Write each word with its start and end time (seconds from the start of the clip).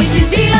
Noite 0.00 0.16
e 0.16 0.24
dia 0.24 0.59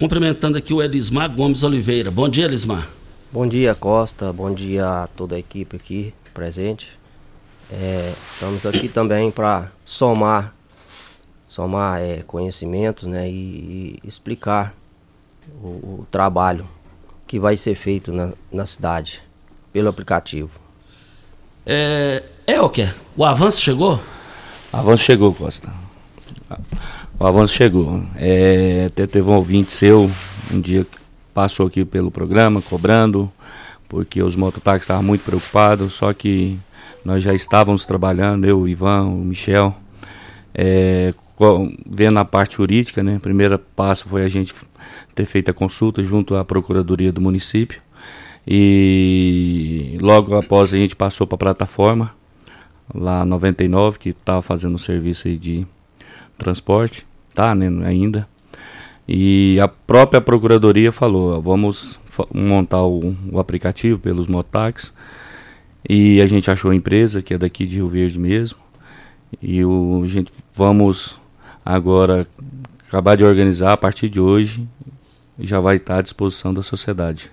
Cumprimentando 0.00 0.58
aqui 0.58 0.74
o 0.74 0.82
Elismar 0.82 1.34
Gomes 1.34 1.62
Oliveira. 1.62 2.10
Bom 2.10 2.28
dia, 2.28 2.44
Elismar. 2.44 2.88
Bom 3.32 3.46
dia, 3.46 3.74
Costa. 3.74 4.32
Bom 4.32 4.52
dia 4.52 5.04
a 5.04 5.06
toda 5.06 5.36
a 5.36 5.38
equipe 5.38 5.76
aqui 5.76 6.12
presente. 6.34 6.88
É, 7.70 8.12
estamos 8.32 8.66
aqui 8.66 8.88
também 8.88 9.30
para 9.30 9.70
somar, 9.84 10.53
somar 11.46 12.02
é, 12.02 12.22
conhecimentos, 12.26 13.06
né, 13.06 13.28
e, 13.28 14.00
e 14.02 14.08
explicar 14.08 14.74
o, 15.62 15.66
o, 15.66 16.06
trabalho 16.10 16.66
que 17.26 17.38
vai 17.38 17.56
ser 17.56 17.74
feito 17.74 18.12
na, 18.12 18.32
na 18.50 18.66
cidade 18.66 19.22
pelo 19.72 19.88
aplicativo. 19.88 20.50
É, 21.66 22.22
é 22.46 22.60
o 22.60 22.68
que? 22.68 22.88
O 23.16 23.24
avanço 23.24 23.60
chegou? 23.60 24.00
O 24.72 24.76
avanço 24.76 25.04
chegou, 25.04 25.32
Costa. 25.32 25.72
O 27.18 27.26
avanço 27.26 27.54
chegou. 27.54 28.02
É, 28.16 28.86
até 28.86 29.06
teve 29.06 29.28
um 29.28 29.34
ouvinte 29.34 29.72
seu 29.72 30.10
um 30.52 30.60
dia 30.60 30.86
passou 31.32 31.66
aqui 31.66 31.84
pelo 31.84 32.10
programa 32.10 32.62
cobrando, 32.62 33.30
porque 33.88 34.22
os 34.22 34.36
mototáxis 34.36 34.82
estavam 34.82 35.02
muito 35.02 35.24
preocupados, 35.24 35.94
só 35.94 36.12
que 36.12 36.58
nós 37.04 37.22
já 37.22 37.34
estávamos 37.34 37.84
trabalhando, 37.84 38.44
eu, 38.44 38.60
o 38.60 38.68
Ivan, 38.68 39.04
o 39.06 39.16
Michel, 39.16 39.74
é, 40.54 41.12
vendo 41.86 42.18
a 42.18 42.24
parte 42.24 42.56
jurídica, 42.56 43.02
né? 43.02 43.16
O 43.16 43.20
primeiro 43.20 43.58
passo 43.58 44.08
foi 44.08 44.24
a 44.24 44.28
gente 44.28 44.54
ter 45.14 45.24
feito 45.24 45.50
a 45.50 45.54
consulta 45.54 46.02
junto 46.02 46.36
à 46.36 46.44
Procuradoria 46.44 47.12
do 47.12 47.20
município. 47.20 47.80
E 48.46 49.96
logo 50.00 50.36
após 50.36 50.72
a 50.72 50.76
gente 50.76 50.94
passou 50.94 51.26
para 51.26 51.36
a 51.36 51.38
plataforma, 51.38 52.14
lá 52.94 53.24
99, 53.24 53.98
que 53.98 54.10
estava 54.10 54.42
fazendo 54.42 54.74
o 54.74 54.78
serviço 54.78 55.28
de 55.36 55.66
transporte, 56.36 57.06
tá, 57.34 57.54
né, 57.54 57.68
ainda. 57.86 58.28
E 59.08 59.58
a 59.60 59.68
própria 59.68 60.20
procuradoria 60.20 60.92
falou: 60.92 61.40
vamos 61.40 61.98
montar 62.32 62.82
o, 62.82 63.14
o 63.30 63.38
aplicativo 63.38 63.98
pelos 63.98 64.26
motax. 64.26 64.92
E 65.86 66.20
a 66.20 66.26
gente 66.26 66.50
achou 66.50 66.70
a 66.70 66.74
empresa, 66.74 67.20
que 67.20 67.34
é 67.34 67.38
daqui 67.38 67.66
de 67.66 67.76
Rio 67.76 67.88
Verde 67.88 68.18
mesmo. 68.18 68.58
E 69.42 69.64
o, 69.64 70.02
a 70.02 70.08
gente 70.08 70.32
vamos 70.54 71.18
agora 71.64 72.26
acabar 72.86 73.16
de 73.16 73.24
organizar 73.24 73.72
a 73.72 73.76
partir 73.76 74.08
de 74.08 74.20
hoje 74.20 74.66
e 75.38 75.46
já 75.46 75.60
vai 75.60 75.76
estar 75.76 75.98
à 75.98 76.02
disposição 76.02 76.52
da 76.52 76.62
sociedade. 76.62 77.30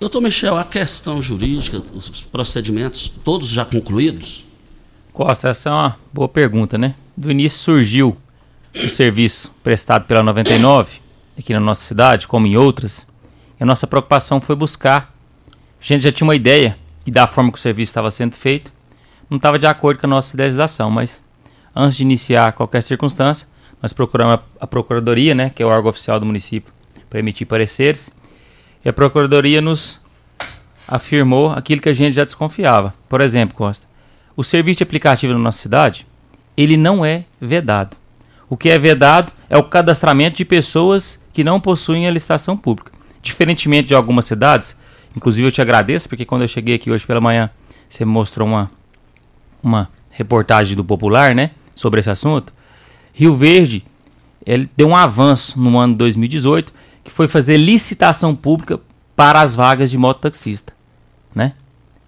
Doutor 0.00 0.20
Michel, 0.20 0.56
a 0.56 0.64
questão 0.64 1.22
jurídica, 1.22 1.82
os 1.94 2.22
procedimentos, 2.22 3.08
todos 3.08 3.48
já 3.48 3.64
concluídos? 3.64 4.44
Costa, 5.12 5.48
essa 5.48 5.68
é 5.68 5.72
uma 5.72 5.96
boa 6.12 6.28
pergunta, 6.28 6.76
né? 6.76 6.94
Do 7.16 7.30
início 7.30 7.58
surgiu 7.58 8.16
o 8.74 8.88
serviço 8.88 9.52
prestado 9.62 10.06
pela 10.06 10.22
99 10.22 11.00
aqui 11.38 11.52
na 11.52 11.60
nossa 11.60 11.84
cidade, 11.84 12.26
como 12.26 12.46
em 12.46 12.56
outras, 12.56 13.06
a 13.60 13.64
nossa 13.64 13.86
preocupação 13.86 14.40
foi 14.40 14.56
buscar. 14.56 15.14
A 15.48 15.84
gente 15.84 16.02
já 16.02 16.10
tinha 16.10 16.26
uma 16.26 16.34
ideia 16.34 16.76
da 17.06 17.26
forma 17.26 17.52
que 17.52 17.58
o 17.58 17.60
serviço 17.60 17.90
estava 17.90 18.10
sendo 18.10 18.34
feito 18.34 18.72
não 19.32 19.36
estava 19.36 19.58
de 19.58 19.66
acordo 19.66 19.98
com 19.98 20.06
a 20.06 20.10
nossa 20.10 20.36
legislação, 20.36 20.90
mas 20.90 21.18
antes 21.74 21.96
de 21.96 22.02
iniciar 22.02 22.52
qualquer 22.52 22.82
circunstância, 22.82 23.46
nós 23.82 23.92
procuramos 23.92 24.40
a, 24.60 24.66
Procuradoria, 24.66 25.34
né, 25.34 25.50
que 25.50 25.62
é 25.62 25.66
o 25.66 25.68
órgão 25.68 25.90
oficial 25.90 26.20
do 26.20 26.26
município, 26.26 26.72
para 27.10 27.18
emitir 27.18 27.46
pareceres, 27.46 28.10
e 28.84 28.88
a 28.88 28.92
Procuradoria 28.92 29.60
nos 29.60 30.00
afirmou 30.86 31.50
aquilo 31.50 31.80
que 31.80 31.88
a 31.88 31.94
gente 31.94 32.14
já 32.14 32.24
desconfiava. 32.24 32.94
Por 33.08 33.20
exemplo, 33.20 33.56
Costa, 33.56 33.86
o 34.36 34.44
serviço 34.44 34.78
de 34.78 34.82
aplicativo 34.84 35.32
na 35.32 35.38
nossa 35.38 35.58
cidade, 35.58 36.06
ele 36.56 36.76
não 36.76 37.04
é 37.04 37.24
vedado. 37.40 37.96
O 38.48 38.56
que 38.56 38.68
é 38.68 38.78
vedado 38.78 39.32
é 39.48 39.56
o 39.56 39.62
cadastramento 39.62 40.36
de 40.36 40.44
pessoas 40.44 41.20
que 41.32 41.42
não 41.42 41.60
possuem 41.60 42.06
a 42.06 42.10
licitação 42.10 42.56
pública. 42.56 42.92
Diferentemente 43.22 43.88
de 43.88 43.94
algumas 43.94 44.26
cidades, 44.26 44.76
inclusive 45.16 45.48
eu 45.48 45.52
te 45.52 45.62
agradeço, 45.62 46.08
porque 46.08 46.24
quando 46.24 46.42
eu 46.42 46.48
cheguei 46.48 46.74
aqui 46.74 46.90
hoje 46.90 47.06
pela 47.06 47.20
manhã, 47.20 47.50
você 47.88 48.04
me 48.04 48.12
mostrou 48.12 48.46
uma, 48.46 48.70
uma 49.62 49.88
reportagem 50.10 50.76
do 50.76 50.84
Popular, 50.84 51.34
né, 51.34 51.52
sobre 51.74 52.00
esse 52.00 52.10
assunto. 52.10 52.52
Rio 53.12 53.36
Verde, 53.36 53.84
ele 54.44 54.68
deu 54.76 54.88
um 54.88 54.96
avanço 54.96 55.58
no 55.58 55.78
ano 55.78 55.94
de 55.94 55.98
2018, 55.98 56.72
que 57.04 57.10
foi 57.10 57.28
fazer 57.28 57.56
licitação 57.56 58.34
pública 58.34 58.80
para 59.14 59.40
as 59.40 59.54
vagas 59.54 59.90
de 59.90 59.98
mototaxista, 59.98 60.72
né? 61.34 61.52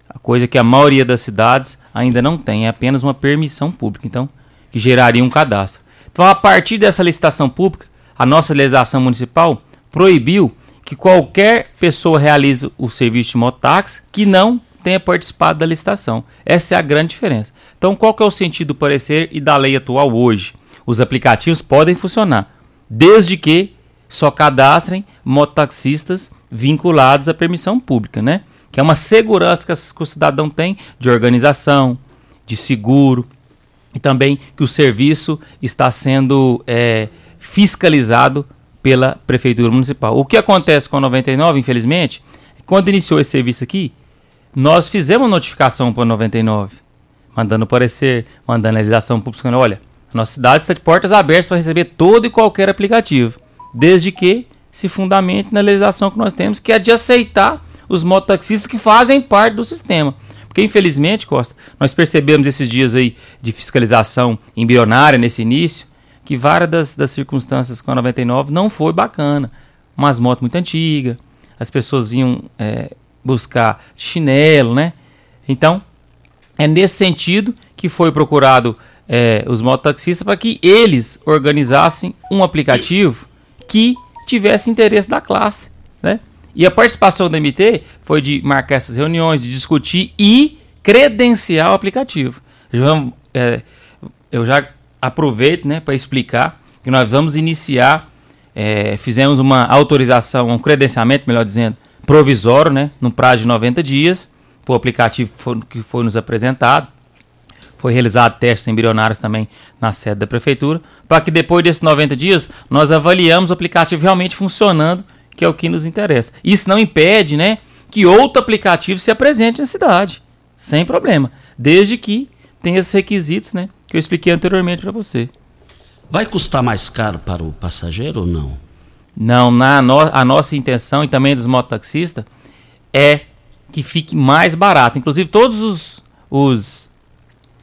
A 0.09 0.17
coisa 0.17 0.47
que 0.47 0.57
a 0.57 0.63
maioria 0.63 1.05
das 1.05 1.21
cidades 1.21 1.77
ainda 1.93 2.21
não 2.21 2.37
tem, 2.37 2.65
é 2.65 2.69
apenas 2.69 3.03
uma 3.03 3.13
permissão 3.13 3.71
pública, 3.71 4.07
então, 4.07 4.29
que 4.71 4.79
geraria 4.79 5.23
um 5.23 5.29
cadastro. 5.29 5.81
Então, 6.11 6.25
a 6.25 6.33
partir 6.33 6.77
dessa 6.77 7.03
licitação 7.03 7.49
pública, 7.49 7.87
a 8.17 8.25
nossa 8.25 8.53
legislação 8.53 9.01
municipal 9.01 9.61
proibiu 9.91 10.55
que 10.83 10.95
qualquer 10.95 11.71
pessoa 11.79 12.19
realize 12.19 12.71
o 12.77 12.89
serviço 12.89 13.31
de 13.31 13.37
mototáxi 13.37 14.01
que 14.11 14.25
não 14.25 14.61
tenha 14.83 14.99
participado 14.99 15.59
da 15.59 15.65
licitação. 15.65 16.23
Essa 16.45 16.75
é 16.75 16.77
a 16.77 16.81
grande 16.81 17.09
diferença. 17.09 17.51
Então, 17.85 17.95
qual 17.95 18.15
que 18.15 18.23
é 18.23 18.25
o 18.25 18.31
sentido 18.31 18.69
do 18.69 18.75
parecer 18.75 19.29
e 19.31 19.39
da 19.39 19.55
lei 19.57 19.75
atual 19.75 20.11
hoje? 20.11 20.55
Os 20.87 20.99
aplicativos 20.99 21.61
podem 21.61 21.93
funcionar, 21.93 22.57
desde 22.89 23.37
que 23.37 23.75
só 24.09 24.31
cadastrem 24.31 25.05
mototaxistas 25.23 26.31
vinculados 26.49 27.29
à 27.29 27.33
permissão 27.35 27.79
pública, 27.79 28.23
né? 28.23 28.41
Que 28.71 28.79
é 28.79 28.83
uma 28.83 28.95
segurança 28.95 29.67
que 29.67 30.01
o 30.01 30.05
cidadão 30.07 30.49
tem 30.49 30.79
de 30.99 31.11
organização, 31.11 31.95
de 32.43 32.57
seguro, 32.57 33.23
e 33.93 33.99
também 33.99 34.39
que 34.57 34.63
o 34.63 34.67
serviço 34.67 35.39
está 35.61 35.91
sendo 35.91 36.63
é, 36.65 37.07
fiscalizado 37.37 38.47
pela 38.81 39.19
Prefeitura 39.27 39.69
Municipal. 39.69 40.17
O 40.17 40.25
que 40.25 40.37
acontece 40.37 40.89
com 40.89 40.97
a 40.97 41.01
99, 41.01 41.59
infelizmente, 41.59 42.23
quando 42.65 42.89
iniciou 42.89 43.19
esse 43.19 43.29
serviço 43.29 43.63
aqui, 43.63 43.93
nós 44.55 44.89
fizemos 44.89 45.29
notificação 45.29 45.93
para 45.93 46.01
a 46.01 46.07
99, 46.07 46.83
mandando 47.35 47.67
parecer, 47.67 48.25
mandando 48.47 48.77
a 48.77 48.79
legislação 48.79 49.19
pública, 49.19 49.55
olha, 49.57 49.81
a 50.13 50.17
nossa 50.17 50.33
cidade 50.33 50.63
está 50.63 50.73
de 50.73 50.79
portas 50.79 51.11
abertas 51.11 51.47
para 51.47 51.57
receber 51.57 51.85
todo 51.85 52.25
e 52.25 52.29
qualquer 52.29 52.69
aplicativo, 52.69 53.39
desde 53.73 54.11
que 54.11 54.47
se 54.71 54.87
fundamente 54.87 55.53
na 55.53 55.61
legislação 55.61 56.09
que 56.09 56.17
nós 56.17 56.33
temos, 56.33 56.59
que 56.59 56.71
é 56.71 56.79
de 56.79 56.91
aceitar 56.91 57.65
os 57.87 58.03
mototaxistas 58.03 58.69
que 58.69 58.77
fazem 58.77 59.21
parte 59.21 59.55
do 59.55 59.63
sistema. 59.63 60.15
Porque, 60.47 60.63
infelizmente, 60.63 61.27
Costa, 61.27 61.53
nós 61.77 61.93
percebemos 61.93 62.47
esses 62.47 62.67
dias 62.69 62.95
aí 62.95 63.15
de 63.41 63.51
fiscalização 63.51 64.39
embrionária 64.55 65.19
nesse 65.19 65.41
início, 65.41 65.85
que 66.23 66.37
várias 66.37 66.69
das, 66.69 66.93
das 66.95 67.11
circunstâncias 67.11 67.81
com 67.81 67.91
a 67.91 67.95
99 67.95 68.51
não 68.51 68.69
foi 68.69 68.93
bacana. 68.93 69.51
Umas 69.97 70.17
motos 70.17 70.41
muito 70.41 70.55
antigas, 70.55 71.17
as 71.59 71.69
pessoas 71.69 72.07
vinham 72.07 72.43
é, 72.57 72.91
buscar 73.23 73.83
chinelo, 73.95 74.73
né? 74.73 74.93
Então, 75.47 75.81
é 76.57 76.67
nesse 76.67 76.95
sentido 76.95 77.53
que 77.75 77.89
foi 77.89 78.11
procurado 78.11 78.77
é, 79.07 79.43
os 79.47 79.61
mototaxistas 79.61 80.23
para 80.25 80.37
que 80.37 80.59
eles 80.61 81.19
organizassem 81.25 82.15
um 82.31 82.43
aplicativo 82.43 83.27
que 83.67 83.95
tivesse 84.27 84.69
interesse 84.69 85.09
da 85.09 85.21
classe, 85.21 85.69
né? 86.01 86.19
E 86.55 86.65
a 86.65 86.71
participação 86.71 87.29
da 87.29 87.39
MT 87.39 87.83
foi 88.01 88.21
de 88.21 88.41
marcar 88.43 88.75
essas 88.75 88.95
reuniões, 88.95 89.43
de 89.43 89.51
discutir 89.51 90.13
e 90.17 90.57
credenciar 90.81 91.71
o 91.71 91.73
aplicativo. 91.73 92.41
é, 93.33 93.61
eu 94.31 94.45
já 94.45 94.67
aproveito 95.01 95.67
né, 95.67 95.79
para 95.79 95.93
explicar 95.93 96.61
que 96.83 96.89
nós 96.89 97.09
vamos 97.09 97.35
iniciar, 97.35 98.09
é, 98.55 98.95
fizemos 98.95 99.39
uma 99.39 99.65
autorização, 99.65 100.49
um 100.49 100.57
credenciamento, 100.57 101.25
melhor 101.27 101.43
dizendo, 101.43 101.75
provisório, 102.05 102.71
né, 102.71 102.91
no 103.01 103.11
prazo 103.11 103.41
de 103.41 103.47
90 103.47 103.83
dias, 103.83 104.29
o 104.73 104.75
aplicativo 104.75 105.33
que 105.69 105.81
foi 105.81 106.03
nos 106.03 106.15
apresentado. 106.15 106.87
Foi 107.77 107.93
realizado 107.93 108.39
testes 108.39 108.67
embrionários 108.67 109.19
também 109.19 109.47
na 109.79 109.91
sede 109.91 110.19
da 110.19 110.27
prefeitura, 110.27 110.81
para 111.07 111.21
que 111.21 111.29
depois 111.29 111.63
desses 111.63 111.81
90 111.81 112.15
dias 112.15 112.49
nós 112.69 112.91
avaliamos 112.91 113.49
o 113.49 113.53
aplicativo 113.53 114.01
realmente 114.01 114.35
funcionando 114.35 115.03
que 115.35 115.43
é 115.43 115.47
o 115.47 115.53
que 115.53 115.69
nos 115.69 115.85
interessa. 115.85 116.31
Isso 116.43 116.69
não 116.69 116.79
impede, 116.79 117.35
né, 117.35 117.59
que 117.91 118.05
outro 118.05 118.41
aplicativo 118.41 118.99
se 118.99 119.11
apresente 119.11 119.59
na 119.59 119.67
cidade, 119.67 120.21
sem 120.55 120.85
problema, 120.85 121.31
desde 121.57 121.97
que 121.97 122.29
tenha 122.61 122.79
esses 122.79 122.93
requisitos, 122.93 123.53
né, 123.53 123.69
que 123.87 123.97
eu 123.97 123.99
expliquei 123.99 124.31
anteriormente 124.31 124.81
para 124.81 124.91
você. 124.91 125.29
Vai 126.09 126.25
custar 126.25 126.63
mais 126.63 126.89
caro 126.89 127.19
para 127.19 127.43
o 127.43 127.51
passageiro 127.51 128.21
ou 128.21 128.25
não? 128.25 128.57
Não, 129.15 129.49
na 129.49 129.81
no, 129.81 129.99
a 129.99 130.25
nossa 130.25 130.55
intenção 130.55 131.03
e 131.03 131.07
também 131.07 131.35
dos 131.35 131.45
mototaxistas 131.45 132.25
é 132.93 133.21
que 133.75 133.83
fique 133.83 134.15
mais 134.15 134.55
barato. 134.55 134.97
Inclusive 134.97 135.29
todos 135.29 135.59
os, 135.59 136.03
os, 136.31 136.89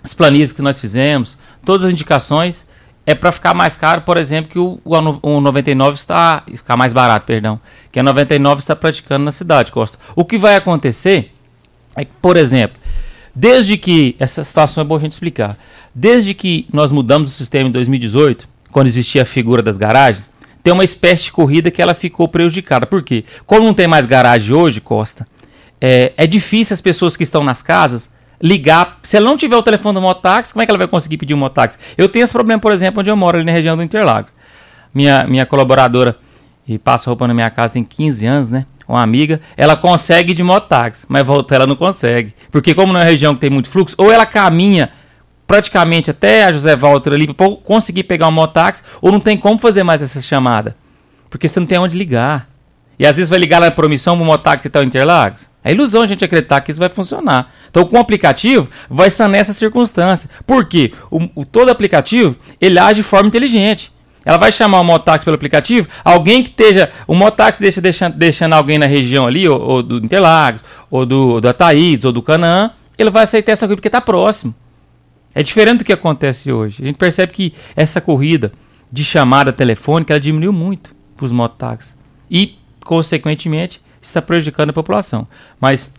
os 0.05 0.13
planilhas 0.13 0.53
que 0.53 0.61
nós 0.61 0.79
fizemos, 0.79 1.39
todas 1.65 1.87
as 1.87 1.93
indicações 1.93 2.67
é 3.07 3.15
para 3.15 3.33
ficar 3.33 3.55
mais 3.55 3.77
caro, 3.77 4.03
por 4.03 4.19
exemplo, 4.19 4.53
que 4.53 4.59
o, 4.59 4.79
o, 4.85 5.37
o 5.37 5.41
99 5.41 5.97
está. 5.97 6.43
ficar 6.47 6.77
mais 6.77 6.93
barato, 6.93 7.25
perdão. 7.25 7.59
Que 7.91 7.99
a 7.99 8.03
99 8.03 8.61
está 8.61 8.77
praticando 8.77 9.25
na 9.25 9.33
cidade, 9.33 9.73
Costa. 9.73 9.99
O 10.15 10.23
que 10.23 10.37
vai 10.37 10.55
acontecer 10.55 11.33
é 11.97 12.05
que, 12.05 12.13
por 12.21 12.37
exemplo, 12.37 12.77
desde 13.35 13.79
que. 13.79 14.15
Essa 14.19 14.45
situação 14.45 14.83
é 14.83 14.87
boa 14.87 14.99
a 14.99 15.03
gente 15.03 15.13
explicar. 15.13 15.57
Desde 15.95 16.35
que 16.35 16.67
nós 16.71 16.93
mudamos 16.93 17.31
o 17.31 17.33
sistema 17.33 17.71
em 17.71 17.73
2018, 17.73 18.47
quando 18.71 18.87
existia 18.87 19.23
a 19.23 19.27
figura 19.27 19.63
das 19.63 19.79
garagens, 19.79 20.31
tem 20.63 20.75
uma 20.75 20.85
espécie 20.85 21.25
de 21.25 21.33
corrida 21.33 21.71
que 21.71 21.81
ela 21.81 21.95
ficou 21.95 22.29
prejudicada. 22.29 22.87
Por 22.87 23.03
quê? 23.03 23.25
Como 23.47 23.67
não 23.67 23.73
tem 23.73 23.89
mais 23.89 24.05
garagem 24.05 24.55
hoje, 24.55 24.79
Costa, 24.79 25.27
é, 25.85 26.13
é 26.17 26.27
difícil 26.29 26.75
as 26.75 26.81
pessoas 26.81 27.17
que 27.17 27.25
estão 27.25 27.43
nas 27.43 27.61
casas 27.61 28.09
ligar. 28.41 29.01
Se 29.03 29.17
ela 29.17 29.27
não 29.27 29.37
tiver 29.37 29.57
o 29.57 29.63
telefone 29.65 29.97
do 29.97 30.01
mototáxi, 30.01 30.53
como 30.53 30.63
é 30.63 30.67
que 30.67 30.71
ela 30.71 30.79
vai 30.79 30.87
conseguir 30.87 31.17
pedir 31.17 31.35
um 31.35 31.39
mototáxi? 31.39 31.77
Eu 31.99 32.09
tenho 32.09 32.23
esse 32.23 32.33
problema, 32.33 32.61
por 32.61 32.71
exemplo, 32.71 33.01
onde 33.01 33.11
eu 33.11 33.17
moro, 33.17 33.37
ali 33.37 33.45
na 33.45 33.51
região 33.51 33.77
do 33.77 33.83
Interlagos. 33.83 34.33
Minha, 34.95 35.25
minha 35.25 35.45
colaboradora, 35.45 36.17
e 36.69 36.79
passa 36.79 37.11
roupa 37.11 37.27
na 37.27 37.35
minha 37.35 37.51
casa 37.51 37.73
tem 37.73 37.83
15 37.83 38.27
anos, 38.27 38.49
né? 38.49 38.65
Uma 38.87 39.03
amiga, 39.03 39.41
ela 39.57 39.77
consegue 39.77 40.35
de 40.35 40.43
mototáxi, 40.43 41.05
mas 41.09 41.27
voltar 41.27 41.57
ela 41.57 41.67
não 41.67 41.75
consegue. 41.75 42.33
Porque 42.53 42.75
como 42.75 42.93
não 42.93 43.01
é 43.01 43.03
uma 43.03 43.11
região 43.11 43.35
que 43.35 43.41
tem 43.41 43.51
muito 43.51 43.69
fluxo, 43.69 43.97
ou 43.99 44.13
ela 44.13 44.25
caminha 44.25 44.91
praticamente 45.49 46.13
até 46.13 46.45
a 46.45 46.53
José 46.53 46.77
Walter 46.77 47.13
ali 47.13 47.33
para 47.33 47.51
conseguir 47.57 48.05
pegar 48.05 48.29
um 48.29 48.33
mototáxi, 48.33 48.85
ou 49.01 49.11
não 49.11 49.19
tem 49.19 49.37
como 49.37 49.59
fazer 49.59 49.83
mais 49.83 50.01
essa 50.01 50.21
chamada. 50.21 50.77
Porque 51.29 51.49
você 51.49 51.59
não 51.59 51.67
tem 51.67 51.79
onde 51.79 51.99
ligar. 51.99 52.49
E 52.99 53.05
às 53.07 53.17
vezes 53.17 53.31
vai 53.31 53.39
ligar 53.39 53.59
lá 53.59 53.67
na 53.67 53.73
promissão 53.73 54.17
para 54.17 54.23
o 54.23 54.27
mototáxi 54.27 54.69
e 54.69 54.71
tal 54.71 54.85
Interlagos. 54.85 55.51
É 55.65 55.73
ilusão 55.73 56.03
a 56.03 56.07
gente 56.07 56.25
acreditar 56.25 56.61
que 56.61 56.71
isso 56.71 56.81
vai 56.81 56.89
funcionar. 56.89 57.53
Então, 57.71 57.85
com 57.85 57.97
o 57.97 58.01
aplicativo, 58.01 58.69
vai 58.91 59.11
sanar 59.11 59.41
essa 59.41 59.53
circunstância. 59.53 60.29
Por 60.47 60.65
quê? 60.67 60.93
O, 61.11 61.29
o, 61.37 61.45
todo 61.45 61.71
aplicativo, 61.71 62.37
ele 62.61 62.79
age 62.79 62.97
de 62.97 63.03
forma 63.03 63.29
inteligente. 63.29 63.93
Ela 64.25 64.39
vai 64.39 64.53
chamar 64.53 64.81
o 64.81 64.85
mototáxi 64.85 65.25
pelo 65.25 65.35
aplicativo, 65.35 65.89
alguém 66.05 66.43
que 66.43 66.51
esteja... 66.51 66.91
O 67.07 67.15
mototáxi 67.15 67.61
deixa 67.61 67.81
deixando, 67.81 68.17
deixando 68.17 68.53
alguém 68.55 68.79
na 68.79 68.87
região 68.87 69.27
ali, 69.27 69.49
ou, 69.49 69.61
ou 69.61 69.83
do 69.83 69.99
Interlagos, 69.99 70.63
ou 70.91 71.05
do, 71.05 71.41
do 71.41 71.49
Ataídes, 71.49 72.05
ou 72.05 72.13
do 72.13 72.23
Canaã, 72.23 72.71
ele 72.97 73.11
vai 73.11 73.25
aceitar 73.25 73.53
essa 73.53 73.67
corrida 73.67 73.77
porque 73.77 73.89
está 73.89 74.01
próximo. 74.01 74.55
É 75.35 75.43
diferente 75.43 75.79
do 75.79 75.85
que 75.85 75.93
acontece 75.93 76.53
hoje. 76.53 76.83
A 76.83 76.87
gente 76.87 76.99
percebe 76.99 77.33
que 77.33 77.55
essa 77.75 78.01
corrida 78.01 78.53
de 78.91 79.05
chamada 79.05 79.53
telefônica, 79.53 80.13
ela 80.13 80.21
diminuiu 80.21 80.53
muito 80.53 80.95
para 81.17 81.27
os 81.27 81.33
mototáxis. 81.33 81.97
E, 82.31 82.59
consequentemente, 82.85 83.81
está 84.03 84.21
prejudicando 84.21 84.71
a 84.71 84.73
população. 84.73 85.27
Mas, 85.61 85.91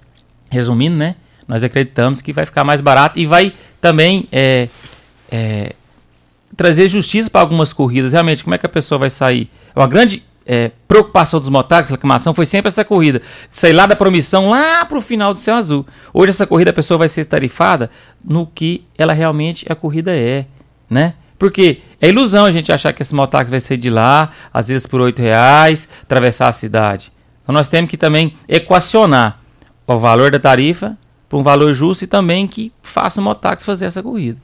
resumindo, 0.50 0.96
né, 0.96 1.16
nós 1.48 1.64
acreditamos 1.64 2.22
que 2.22 2.34
vai 2.34 2.46
ficar 2.46 2.64
mais 2.64 2.82
barato 2.82 3.20
e 3.20 3.26
vai 3.26 3.54
também 3.82 4.28
é, 4.32 4.68
é, 5.32 5.76
trazer 6.56 6.90
justiça 6.90 7.30
para 7.30 7.42
algumas 7.42 7.74
corridas. 7.74 8.14
Realmente, 8.14 8.44
como 8.44 8.56
é 8.56 8.58
que 8.58 8.66
a 8.66 8.70
pessoa 8.70 9.00
vai 9.00 9.10
sair? 9.10 9.50
É 9.76 9.80
uma 9.80 9.88
grande 9.88 10.24
é, 10.46 10.72
preocupação 10.88 11.40
dos 11.40 11.50
motáxis, 11.50 11.92
reclamação, 11.92 12.34
foi 12.34 12.46
sempre 12.46 12.70
essa 12.70 12.84
corrida. 12.84 13.22
Sair 13.50 13.74
lá 13.74 13.86
da 13.86 13.96
promissão, 13.96 14.50
lá 14.50 14.86
para 14.86 14.98
o 14.98 15.02
final 15.02 15.34
do 15.34 15.40
céu 15.40 15.56
azul. 15.56 15.86
Hoje 16.14 16.32
essa 16.32 16.48
corrida 16.48 16.72
a 16.72 16.74
pessoa 16.74 16.98
vai 16.98 17.10
ser 17.10 17.26
tarifada 17.26 17.90
no 18.24 18.46
que 18.46 18.86
ela 18.98 19.14
realmente 19.14 19.66
a 19.70 19.76
corrida 19.76 20.12
é, 20.12 20.46
né? 20.90 21.14
Porque 21.38 21.82
é 22.00 22.10
ilusão 22.10 22.46
a 22.46 22.52
gente 22.52 22.72
achar 22.72 22.94
que 22.94 23.02
esse 23.02 23.14
motáxi 23.14 23.52
vai 23.52 23.60
sair 23.60 23.78
de 23.78 23.90
lá, 23.90 24.32
às 24.54 24.68
vezes 24.68 24.86
por 24.86 25.02
oito 25.02 25.22
reais, 25.22 25.90
atravessar 26.02 26.48
a 26.48 26.52
cidade. 26.52 27.13
Então 27.44 27.54
nós 27.54 27.70
temos 27.70 27.90
que 27.92 27.98
também 27.98 28.36
equacionar 28.48 29.40
o 29.86 30.00
valor 30.00 30.32
da 30.32 30.40
tarifa 30.40 30.98
por 31.28 31.40
um 31.40 31.44
valor 31.44 31.74
justo 31.74 32.04
e 32.04 32.08
também 32.08 32.48
que 32.48 32.72
faça 32.82 33.20
o 33.20 33.24
mototáxi 33.24 33.66
fazer 33.66 33.86
essa 33.86 34.02
corrida. 34.02 34.40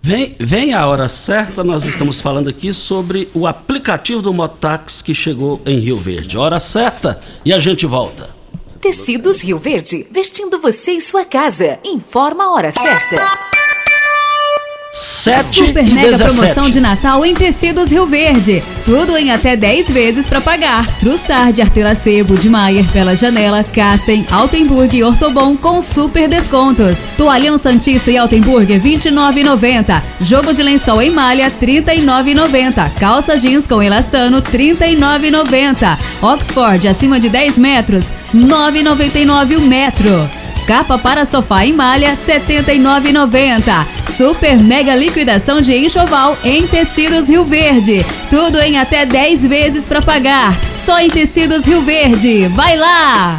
Vem, 0.00 0.34
vem 0.38 0.72
a 0.72 0.86
hora 0.86 1.08
certa, 1.08 1.62
nós 1.62 1.84
estamos 1.84 2.20
falando 2.20 2.48
aqui 2.48 2.72
sobre 2.72 3.28
o 3.34 3.46
aplicativo 3.46 4.22
do 4.22 4.32
Motax 4.32 5.02
que 5.02 5.12
chegou 5.12 5.60
em 5.66 5.78
Rio 5.78 5.96
Verde. 5.96 6.38
Hora 6.38 6.60
certa 6.60 7.20
e 7.44 7.52
a 7.52 7.58
gente 7.58 7.84
volta. 7.84 8.30
Tecidos 8.80 9.42
Rio 9.42 9.58
Verde, 9.58 10.06
vestindo 10.10 10.60
você 10.60 10.92
e 10.92 11.00
sua 11.00 11.24
casa. 11.24 11.80
Informa 11.84 12.44
a 12.44 12.52
hora 12.52 12.70
certa. 12.70 13.47
7 15.18 15.48
Super 15.48 15.88
e 15.88 15.90
mega 15.90 16.16
17. 16.16 16.36
promoção 16.36 16.70
de 16.70 16.80
Natal 16.80 17.26
em 17.26 17.34
Tecidos 17.34 17.90
Rio 17.90 18.06
Verde. 18.06 18.62
Tudo 18.84 19.16
em 19.16 19.32
até 19.32 19.56
10 19.56 19.90
vezes 19.90 20.26
para 20.28 20.40
pagar. 20.40 20.86
Trussard, 20.98 21.60
Artelacebo, 21.60 22.36
de 22.36 22.48
Maier, 22.48 22.86
Pela 22.92 23.16
Janela, 23.16 23.64
Casten, 23.64 24.24
Altenburg 24.30 24.96
e 24.96 25.02
Ortobon 25.02 25.56
com 25.56 25.82
super 25.82 26.28
descontos. 26.28 26.98
Toalhão 27.16 27.58
Santista 27.58 28.12
e 28.12 28.16
Altenburg 28.16 28.72
29,90. 28.78 30.00
Jogo 30.20 30.54
de 30.54 30.62
lençol 30.62 31.02
em 31.02 31.10
malha 31.10 31.50
39,90. 31.50 32.92
Calça 32.94 33.36
jeans 33.36 33.66
com 33.66 33.82
elastano 33.82 34.40
39,90. 34.40 35.98
Oxford 36.22 36.86
acima 36.86 37.18
de 37.18 37.28
10 37.28 37.58
metros 37.58 38.04
9,99 38.34 39.56
o 39.56 39.62
metro. 39.62 40.47
Capa 40.68 40.98
para 40.98 41.24
sofá 41.24 41.64
em 41.64 41.72
malha, 41.72 42.10
R$ 42.10 42.16
79,90. 42.16 44.12
Super 44.14 44.60
mega 44.60 44.94
liquidação 44.94 45.62
de 45.62 45.74
enxoval 45.74 46.36
em 46.44 46.66
Tecidos 46.66 47.26
Rio 47.26 47.42
Verde. 47.42 48.04
Tudo 48.28 48.60
em 48.60 48.78
até 48.78 49.06
10 49.06 49.46
vezes 49.46 49.86
para 49.86 50.02
pagar. 50.02 50.54
Só 50.84 51.00
em 51.00 51.08
Tecidos 51.08 51.64
Rio 51.64 51.80
Verde. 51.80 52.48
Vai 52.48 52.76
lá! 52.76 53.38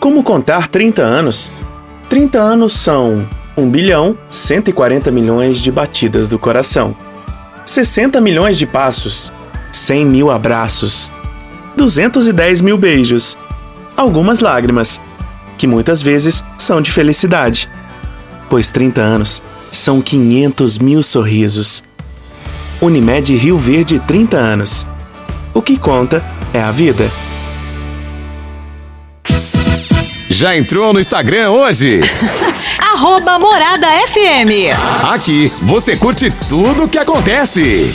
Como 0.00 0.24
contar 0.24 0.66
30 0.66 1.02
anos? 1.02 1.52
30 2.08 2.36
anos 2.36 2.72
são 2.72 3.24
1 3.56 3.70
bilhão 3.70 4.18
140 4.28 5.08
milhões 5.12 5.62
de 5.62 5.70
batidas 5.70 6.28
do 6.28 6.36
coração, 6.36 6.96
60 7.64 8.20
milhões 8.20 8.58
de 8.58 8.66
passos, 8.66 9.32
100 9.70 10.04
mil 10.04 10.30
abraços, 10.32 11.08
210 11.76 12.60
mil 12.60 12.76
beijos, 12.76 13.36
algumas 13.96 14.40
lágrimas, 14.40 15.00
que 15.56 15.66
muitas 15.66 16.02
vezes 16.02 16.44
são 16.58 16.80
de 16.80 16.90
felicidade, 16.90 17.68
pois 18.50 18.70
30 18.70 19.00
anos 19.00 19.42
são 19.70 20.00
500 20.02 20.78
mil 20.78 21.02
sorrisos. 21.02 21.82
Unimed 22.80 23.34
Rio 23.36 23.56
Verde 23.56 23.98
30 24.00 24.36
anos. 24.36 24.86
O 25.54 25.62
que 25.62 25.76
conta 25.76 26.22
é 26.52 26.60
a 26.60 26.70
vida. 26.70 27.10
Já 30.28 30.56
entrou 30.56 30.92
no 30.92 31.00
Instagram 31.00 31.50
hoje? 31.50 32.00
Arroba 32.92 33.38
Morada 33.38 33.86
FM. 34.08 34.74
Aqui 35.12 35.52
você 35.62 35.96
curte 35.96 36.30
tudo 36.48 36.84
o 36.84 36.88
que 36.88 36.98
acontece. 36.98 37.94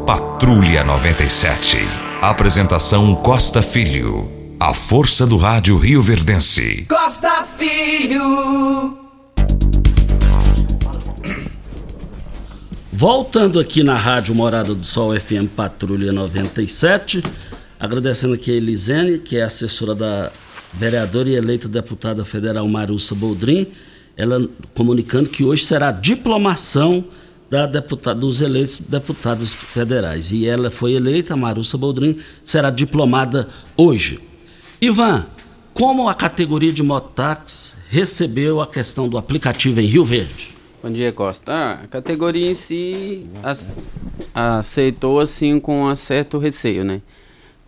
Patrulha 0.11 0.83
97. 0.83 1.77
Apresentação 2.21 3.15
Costa 3.15 3.61
Filho. 3.61 4.29
A 4.59 4.73
força 4.73 5.25
do 5.25 5.37
rádio 5.37 5.77
Rio 5.77 6.01
Verdense. 6.01 6.85
Costa 6.89 7.45
Filho. 7.57 8.97
Voltando 12.91 13.57
aqui 13.57 13.83
na 13.83 13.95
Rádio 13.95 14.35
Morada 14.35 14.75
do 14.75 14.85
Sol 14.85 15.17
FM 15.17 15.47
Patrulha 15.55 16.11
97, 16.11 17.23
agradecendo 17.79 18.33
aqui 18.33 18.51
a 18.51 18.55
Elisene, 18.55 19.17
que 19.17 19.37
é 19.37 19.43
assessora 19.43 19.95
da 19.95 20.29
vereadora 20.73 21.29
e 21.29 21.35
eleita 21.35 21.69
deputada 21.69 22.25
federal 22.25 22.67
Marussa 22.67 23.15
Boldrin, 23.15 23.65
ela 24.17 24.45
comunicando 24.75 25.29
que 25.29 25.45
hoje 25.45 25.63
será 25.63 25.87
a 25.87 25.93
diplomação 25.93 27.01
da 27.51 27.65
deputada, 27.65 28.17
dos 28.17 28.39
eleitos 28.39 28.79
deputados 28.79 29.51
federais. 29.51 30.31
E 30.31 30.47
ela 30.47 30.71
foi 30.71 30.93
eleita, 30.93 31.35
Marussa 31.35 31.77
Boldrin, 31.77 32.17
será 32.45 32.69
diplomada 32.69 33.49
hoje. 33.75 34.21
Ivan, 34.79 35.27
como 35.73 36.07
a 36.07 36.13
categoria 36.13 36.71
de 36.71 36.81
mototáxi 36.81 37.75
recebeu 37.89 38.61
a 38.61 38.67
questão 38.67 39.09
do 39.09 39.17
aplicativo 39.17 39.81
em 39.81 39.85
Rio 39.85 40.05
Verde? 40.05 40.55
Bom 40.81 40.89
dia, 40.89 41.11
Costa. 41.11 41.51
Ah, 41.51 41.79
a 41.83 41.87
categoria 41.87 42.49
em 42.49 42.55
si 42.55 43.27
ac- 43.43 43.61
aceitou 44.33 45.19
assim 45.19 45.59
com 45.59 45.83
um 45.83 45.95
certo 45.95 46.37
receio, 46.37 46.85
né? 46.85 47.01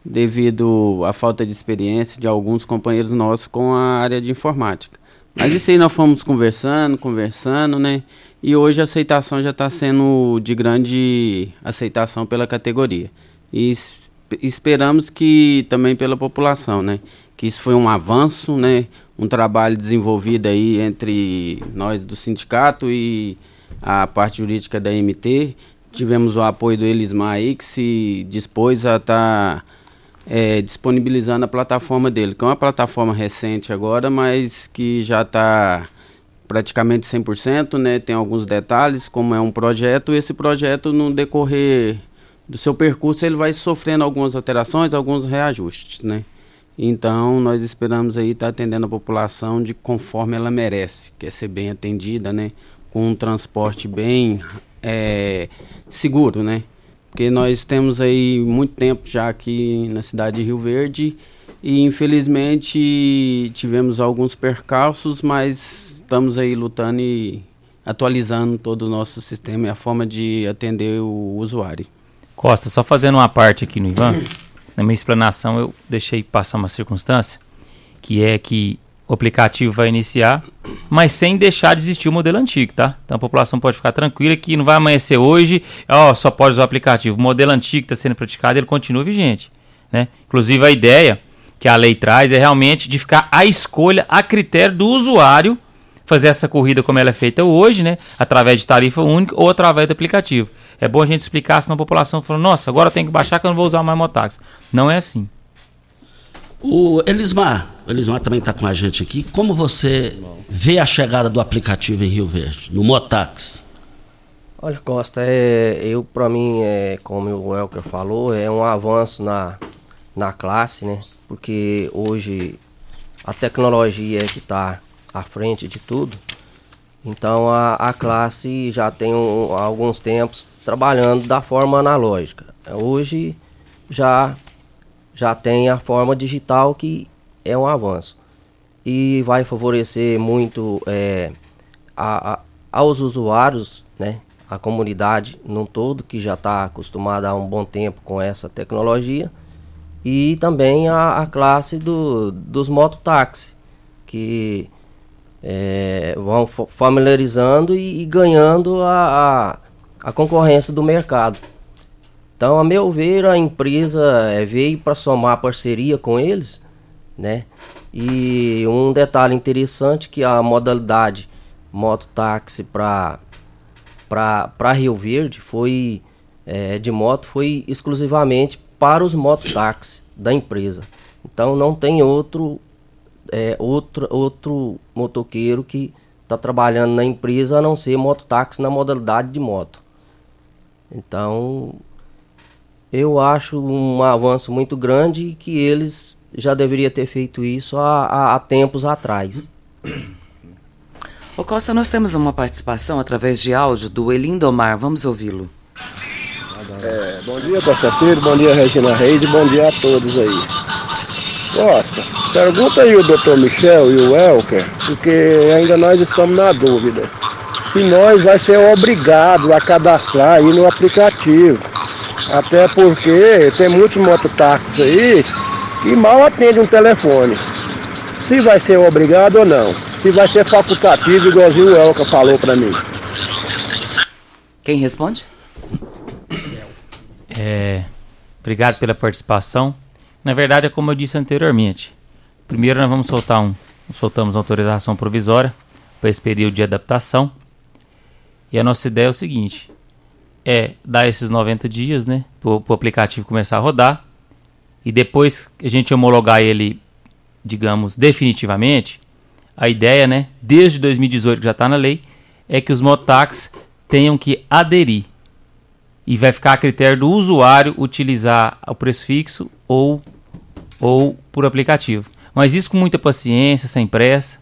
Devido 0.05 1.01
à 1.05 1.11
falta 1.11 1.45
de 1.45 1.51
experiência 1.51 2.19
de 2.21 2.25
alguns 2.25 2.63
companheiros 2.63 3.11
nossos 3.11 3.47
com 3.47 3.73
a 3.73 3.99
área 3.99 4.21
de 4.21 4.31
informática. 4.31 4.97
Mas 5.35 5.51
isso 5.51 5.69
aí 5.71 5.77
nós 5.77 5.91
fomos 5.91 6.23
conversando, 6.23 6.97
conversando, 6.97 7.77
né? 7.77 8.01
E 8.43 8.55
hoje 8.57 8.81
a 8.81 8.83
aceitação 8.83 9.41
já 9.41 9.51
está 9.51 9.69
sendo 9.69 10.37
de 10.43 10.53
grande 10.53 11.47
aceitação 11.63 12.25
pela 12.25 12.45
categoria. 12.45 13.09
E 13.53 13.69
es- 13.69 13.95
esperamos 14.41 15.09
que 15.09 15.65
também 15.69 15.95
pela 15.95 16.17
população, 16.17 16.81
né? 16.81 16.99
Que 17.37 17.47
isso 17.47 17.61
foi 17.61 17.73
um 17.73 17.87
avanço, 17.87 18.57
né? 18.57 18.87
Um 19.17 19.27
trabalho 19.27 19.77
desenvolvido 19.77 20.47
aí 20.47 20.79
entre 20.81 21.63
nós 21.73 22.03
do 22.03 22.15
sindicato 22.17 22.91
e 22.91 23.37
a 23.81 24.05
parte 24.07 24.39
jurídica 24.39 24.77
da 24.79 24.91
MT. 24.91 25.55
Tivemos 25.93 26.35
o 26.35 26.41
apoio 26.41 26.77
do 26.77 26.85
Elismar 26.85 27.33
aí, 27.35 27.55
que 27.55 27.63
se 27.63 28.25
dispôs 28.29 28.85
a 28.85 28.97
estar 28.97 29.63
disponibilizando 30.65 31.45
a 31.45 31.47
plataforma 31.47 32.09
dele, 32.09 32.33
que 32.33 32.43
é 32.43 32.47
uma 32.47 32.55
plataforma 32.55 33.13
recente 33.13 33.71
agora, 33.71 34.09
mas 34.09 34.67
que 34.67 35.01
já 35.01 35.21
está 35.21 35.83
praticamente 36.53 37.07
100%, 37.07 37.79
né? 37.79 37.97
Tem 37.97 38.15
alguns 38.15 38.45
detalhes, 38.45 39.07
como 39.07 39.33
é 39.33 39.41
um 39.41 39.51
projeto, 39.51 40.13
esse 40.13 40.35
projeto 40.35 40.93
no 40.93 41.11
decorrer 41.11 41.97
do 42.47 42.59
seu 42.59 42.75
percurso 42.75 43.25
ele 43.25 43.35
vai 43.35 43.53
sofrendo 43.53 44.03
algumas 44.03 44.35
alterações, 44.35 44.93
alguns 44.93 45.25
reajustes, 45.25 46.03
né? 46.03 46.23
Então 46.77 47.39
nós 47.39 47.63
esperamos 47.63 48.19
aí 48.19 48.31
estar 48.31 48.49
atendendo 48.49 48.85
a 48.85 48.89
população 48.89 49.63
de 49.63 49.73
conforme 49.73 50.35
ela 50.35 50.51
merece, 50.51 51.11
que 51.17 51.25
é 51.25 51.31
ser 51.31 51.47
bem 51.47 51.71
atendida, 51.71 52.31
né? 52.31 52.51
Com 52.91 53.09
um 53.09 53.15
transporte 53.15 53.87
bem 53.87 54.39
eh, 54.83 55.49
seguro, 55.89 56.43
né? 56.43 56.61
Porque 57.09 57.31
nós 57.31 57.65
temos 57.65 57.99
aí 57.99 58.39
muito 58.45 58.75
tempo 58.75 59.09
já 59.09 59.27
aqui 59.27 59.89
na 59.89 60.03
cidade 60.03 60.35
de 60.35 60.43
Rio 60.43 60.59
Verde 60.59 61.17
e 61.63 61.81
infelizmente 61.81 63.49
tivemos 63.55 63.99
alguns 63.99 64.35
percalços, 64.35 65.23
mas 65.23 65.92
estamos 66.13 66.37
aí 66.37 66.53
lutando 66.53 67.01
e 67.01 67.41
atualizando 67.83 68.59
todo 68.59 68.83
o 68.83 68.89
nosso 68.89 69.19
sistema 69.19 69.65
e 69.65 69.69
a 69.71 69.73
forma 69.73 70.05
de 70.05 70.45
atender 70.47 71.01
o 71.01 71.37
usuário. 71.37 71.87
Costa, 72.35 72.69
só 72.69 72.83
fazendo 72.83 73.15
uma 73.15 73.27
parte 73.27 73.63
aqui 73.63 73.79
no 73.79 73.89
Ivan, 73.89 74.21
na 74.77 74.83
minha 74.83 74.93
explanação 74.93 75.57
eu 75.57 75.73
deixei 75.89 76.21
passar 76.21 76.59
uma 76.59 76.67
circunstância, 76.67 77.39
que 77.99 78.23
é 78.23 78.37
que 78.37 78.79
o 79.07 79.13
aplicativo 79.15 79.73
vai 79.73 79.89
iniciar, 79.89 80.43
mas 80.87 81.13
sem 81.13 81.35
deixar 81.35 81.75
de 81.75 81.81
existir 81.81 82.09
o 82.09 82.11
modelo 82.11 82.37
antigo, 82.37 82.73
tá? 82.73 82.95
Então 83.03 83.15
a 83.15 83.19
população 83.19 83.59
pode 83.59 83.77
ficar 83.77 83.91
tranquila 83.91 84.35
que 84.35 84.55
não 84.55 84.63
vai 84.63 84.75
amanhecer 84.75 85.17
hoje, 85.17 85.63
ó, 85.89 86.13
só 86.13 86.29
pode 86.29 86.51
usar 86.51 86.61
o 86.61 86.65
aplicativo. 86.65 87.17
O 87.17 87.21
modelo 87.21 87.51
antigo 87.51 87.87
que 87.87 87.93
está 87.93 87.99
sendo 87.99 88.13
praticado, 88.13 88.59
ele 88.59 88.67
continua 88.67 89.03
vigente, 89.03 89.51
né? 89.91 90.09
Inclusive 90.27 90.63
a 90.63 90.69
ideia 90.69 91.19
que 91.59 91.67
a 91.67 91.75
lei 91.75 91.95
traz 91.95 92.31
é 92.31 92.37
realmente 92.37 92.87
de 92.87 92.99
ficar 92.99 93.27
à 93.31 93.45
escolha, 93.45 94.05
a 94.07 94.21
critério 94.21 94.75
do 94.75 94.85
usuário, 94.85 95.57
fazer 96.05 96.27
essa 96.27 96.47
corrida 96.47 96.83
como 96.83 96.99
ela 96.99 97.09
é 97.09 97.13
feita 97.13 97.43
hoje, 97.43 97.83
né? 97.83 97.97
Através 98.17 98.61
de 98.61 98.67
tarifa 98.67 99.01
única 99.01 99.33
ou 99.35 99.49
através 99.49 99.87
do 99.87 99.91
aplicativo. 99.91 100.49
É 100.79 100.87
bom 100.87 101.01
a 101.01 101.05
gente 101.05 101.21
explicar, 101.21 101.61
senão 101.61 101.75
a 101.75 101.77
população 101.77 102.21
fala, 102.21 102.39
nossa, 102.39 102.69
agora 102.69 102.91
tenho 102.91 103.07
que 103.07 103.11
baixar 103.11 103.39
que 103.39 103.45
eu 103.45 103.49
não 103.49 103.55
vou 103.55 103.65
usar 103.65 103.83
mais 103.83 103.97
mototáxi. 103.97 104.39
Não 104.71 104.89
é 104.89 104.97
assim. 104.97 105.29
O 106.61 107.01
Elismar, 107.05 107.67
o 107.87 107.91
Elismar 107.91 108.19
também 108.19 108.39
está 108.39 108.53
com 108.53 108.65
a 108.65 108.73
gente 108.73 109.03
aqui. 109.03 109.23
Como 109.23 109.53
você 109.53 110.17
vê 110.49 110.79
a 110.79 110.85
chegada 110.85 111.29
do 111.29 111.41
aplicativo 111.41 112.03
em 112.03 112.07
Rio 112.07 112.25
Verde, 112.25 112.69
no 112.71 112.83
Motax? 112.83 113.65
Olha, 114.61 114.79
Costa, 114.79 115.21
é, 115.25 115.81
eu 115.83 116.05
para 116.05 116.29
mim, 116.29 116.61
é, 116.61 116.97
como 117.03 117.29
o 117.29 117.53
Elker 117.53 117.81
falou, 117.81 118.33
é 118.33 118.49
um 118.49 118.63
avanço 118.63 119.21
na, 119.21 119.57
na 120.15 120.31
classe, 120.31 120.85
né? 120.85 121.01
Porque 121.27 121.89
hoje 121.93 122.57
a 123.25 123.33
tecnologia 123.33 124.19
é 124.19 124.25
que 124.25 124.39
está 124.39 124.79
à 125.13 125.21
frente 125.21 125.67
de 125.67 125.79
tudo. 125.79 126.17
Então 127.05 127.49
a, 127.49 127.75
a 127.75 127.93
classe 127.93 128.71
já 128.71 128.89
tem 128.89 129.13
um, 129.13 129.53
alguns 129.53 129.99
tempos 129.99 130.47
trabalhando 130.63 131.27
da 131.27 131.41
forma 131.41 131.79
analógica. 131.79 132.53
Hoje 132.71 133.35
já, 133.89 134.33
já 135.13 135.35
tem 135.35 135.69
a 135.69 135.77
forma 135.77 136.15
digital 136.15 136.73
que 136.73 137.07
é 137.43 137.57
um 137.57 137.67
avanço. 137.67 138.17
E 138.85 139.21
vai 139.25 139.43
favorecer 139.43 140.19
muito 140.19 140.81
é, 140.87 141.31
a, 141.95 142.33
a, 142.33 142.39
aos 142.71 142.99
usuários, 142.99 143.85
né? 143.97 144.19
a 144.49 144.59
comunidade 144.59 145.39
num 145.43 145.65
todo 145.65 146.03
que 146.03 146.19
já 146.19 146.35
está 146.35 146.65
acostumada 146.65 147.29
há 147.29 147.33
um 147.33 147.47
bom 147.47 147.65
tempo 147.65 148.01
com 148.03 148.21
essa 148.21 148.47
tecnologia 148.47 149.31
e 150.05 150.37
também 150.37 150.87
a, 150.87 151.21
a 151.21 151.25
classe 151.25 151.79
do, 151.79 152.31
dos 152.31 152.69
mototáxi 152.69 153.53
que 154.05 154.69
é, 155.43 156.15
vão 156.17 156.47
familiarizando 156.47 157.75
e, 157.75 158.01
e 158.01 158.05
ganhando 158.05 158.81
a, 158.81 159.59
a, 160.01 160.09
a, 160.09 160.11
concorrência 160.13 160.73
do 160.73 160.81
mercado. 160.81 161.37
Então, 162.37 162.57
a 162.57 162.63
meu 162.63 162.89
ver, 162.89 163.25
a 163.25 163.37
empresa 163.37 164.01
é, 164.31 164.45
veio 164.45 164.77
para 164.79 164.95
somar 164.95 165.41
parceria 165.41 165.97
com 165.97 166.17
eles, 166.17 166.61
né? 167.17 167.43
E 167.93 168.65
um 168.67 168.93
detalhe 168.93 169.35
interessante 169.35 170.09
que 170.09 170.23
a 170.23 170.41
modalidade 170.41 171.29
mototáxi 171.71 172.63
para 172.63 173.19
para 174.07 174.73
Rio 174.73 174.95
Verde 174.95 175.41
foi 175.41 176.01
é, 176.45 176.77
de 176.77 176.91
moto 176.91 177.25
foi 177.25 177.65
exclusivamente 177.67 178.59
para 178.77 179.03
os 179.03 179.15
mototáxis 179.15 180.03
da 180.15 180.31
empresa. 180.31 180.83
Então 181.25 181.55
não 181.55 181.73
tem 181.73 182.03
outro 182.03 182.59
é, 183.33 183.55
outro 183.57 184.07
outro 184.11 184.79
motoqueiro 184.93 185.63
que 185.63 185.91
está 186.21 186.37
trabalhando 186.37 186.93
na 186.93 187.03
empresa 187.03 187.57
a 187.57 187.61
não 187.61 187.75
ser 187.75 187.97
mototáxi 187.97 188.61
na 188.61 188.69
modalidade 188.69 189.31
de 189.31 189.39
moto. 189.39 189.81
Então 190.91 191.73
eu 192.91 193.19
acho 193.19 193.59
um 193.59 194.03
avanço 194.03 194.51
muito 194.51 194.77
grande 194.77 195.35
que 195.39 195.57
eles 195.57 196.15
já 196.35 196.53
deveriam 196.53 196.91
ter 196.91 197.07
feito 197.07 197.43
isso 197.43 197.75
há, 197.75 198.05
há, 198.05 198.35
há 198.35 198.39
tempos 198.39 198.85
atrás. 198.85 199.43
Ô 201.35 201.43
Costa, 201.43 201.73
nós 201.73 201.89
temos 201.89 202.13
uma 202.13 202.31
participação 202.31 202.99
através 202.99 203.41
de 203.41 203.55
áudio 203.55 203.89
do 203.89 204.11
Elindomar. 204.11 204.77
Vamos 204.77 205.05
ouvi-lo. 205.05 205.49
É, 206.83 207.21
bom 207.25 207.39
dia, 207.39 207.59
Costa 207.63 207.91
Filho. 207.93 208.21
Bom 208.21 208.37
dia, 208.37 208.53
Regina 208.53 208.93
Reis. 208.95 209.27
Bom 209.31 209.47
dia 209.47 209.69
a 209.69 209.71
todos 209.71 210.15
aí. 210.19 210.82
Costa, 211.53 212.03
pergunta 212.31 212.81
aí 212.81 212.95
o 212.95 213.03
Dr. 213.03 213.37
Michel 213.37 213.91
e 213.91 213.97
o 213.97 214.15
Elker, 214.15 214.65
porque 214.85 215.51
ainda 215.55 215.77
nós 215.77 215.99
estamos 215.99 216.35
na 216.35 216.51
dúvida. 216.51 217.09
Se 217.71 217.79
nós 217.79 218.23
vai 218.23 218.39
ser 218.39 218.57
obrigado 218.57 219.53
a 219.53 219.59
cadastrar 219.59 220.33
aí 220.33 220.53
no 220.53 220.67
aplicativo. 220.67 221.59
Até 222.31 222.67
porque 222.69 223.51
tem 223.57 223.69
muitos 223.69 223.97
mototáxis 223.97 224.79
aí 224.79 225.25
que 225.81 225.95
mal 225.95 226.25
atendem 226.25 226.63
um 226.63 226.67
telefone. 226.67 227.37
Se 228.19 228.39
vai 228.39 228.59
ser 228.59 228.77
obrigado 228.77 229.37
ou 229.37 229.45
não 229.45 229.93
se 230.03 230.11
vai 230.11 230.27
ser 230.27 230.43
facultativo, 230.43 231.29
igualzinho 231.29 231.71
o 231.71 231.77
Elka 231.77 232.03
falou 232.03 232.37
para 232.37 232.57
mim. 232.57 232.73
Quem 234.61 234.77
responde? 234.77 235.25
É, 237.29 237.85
obrigado 238.41 238.79
pela 238.79 238.93
participação. 238.93 239.73
Na 240.23 240.33
verdade, 240.33 240.67
é 240.67 240.69
como 240.69 240.91
eu 240.91 240.95
disse 240.95 241.17
anteriormente. 241.17 241.93
Primeiro 242.47 242.79
nós 242.79 242.89
vamos 242.89 243.07
soltar 243.07 243.41
um, 243.41 243.53
soltamos 243.93 244.35
uma 244.35 244.41
autorização 244.41 244.95
provisória 244.95 245.53
para 245.99 246.09
esse 246.09 246.21
período 246.21 246.53
de 246.53 246.63
adaptação. 246.63 247.31
E 248.51 248.59
a 248.59 248.63
nossa 248.63 248.87
ideia 248.87 249.07
é 249.07 249.09
o 249.09 249.13
seguinte: 249.13 249.69
é 250.45 250.71
dar 250.83 251.07
esses 251.07 251.29
90 251.29 251.67
dias, 251.67 252.05
né, 252.05 252.25
para 252.39 252.51
o 252.51 252.73
aplicativo 252.73 253.25
começar 253.25 253.57
a 253.57 253.61
rodar. 253.61 254.05
E 254.85 254.91
depois 254.91 255.49
a 255.63 255.67
gente 255.69 255.93
homologar 255.93 256.41
ele, 256.41 256.79
digamos, 257.43 257.95
definitivamente, 257.95 258.99
a 259.55 259.69
ideia, 259.69 260.05
né, 260.07 260.27
desde 260.41 260.79
2018 260.79 261.39
que 261.39 261.45
já 261.45 261.51
está 261.51 261.69
na 261.69 261.75
lei, 261.75 262.01
é 262.49 262.59
que 262.59 262.73
os 262.73 262.81
mototáxis 262.81 263.51
tenham 263.87 264.17
que 264.17 264.43
aderir. 264.49 265.05
E 266.05 266.17
vai 266.17 266.33
ficar 266.33 266.53
a 266.53 266.57
critério 266.57 266.99
do 266.99 267.09
usuário 267.09 267.73
utilizar 267.77 268.57
o 268.67 268.75
preço 268.75 269.05
fixo 269.05 269.49
ou, 269.67 270.01
ou 270.83 271.17
por 271.31 271.45
aplicativo. 271.45 272.09
Mas 272.35 272.53
isso 272.53 272.69
com 272.69 272.77
muita 272.77 272.99
paciência, 272.99 273.67
sem 273.67 273.87
pressa. 273.87 274.37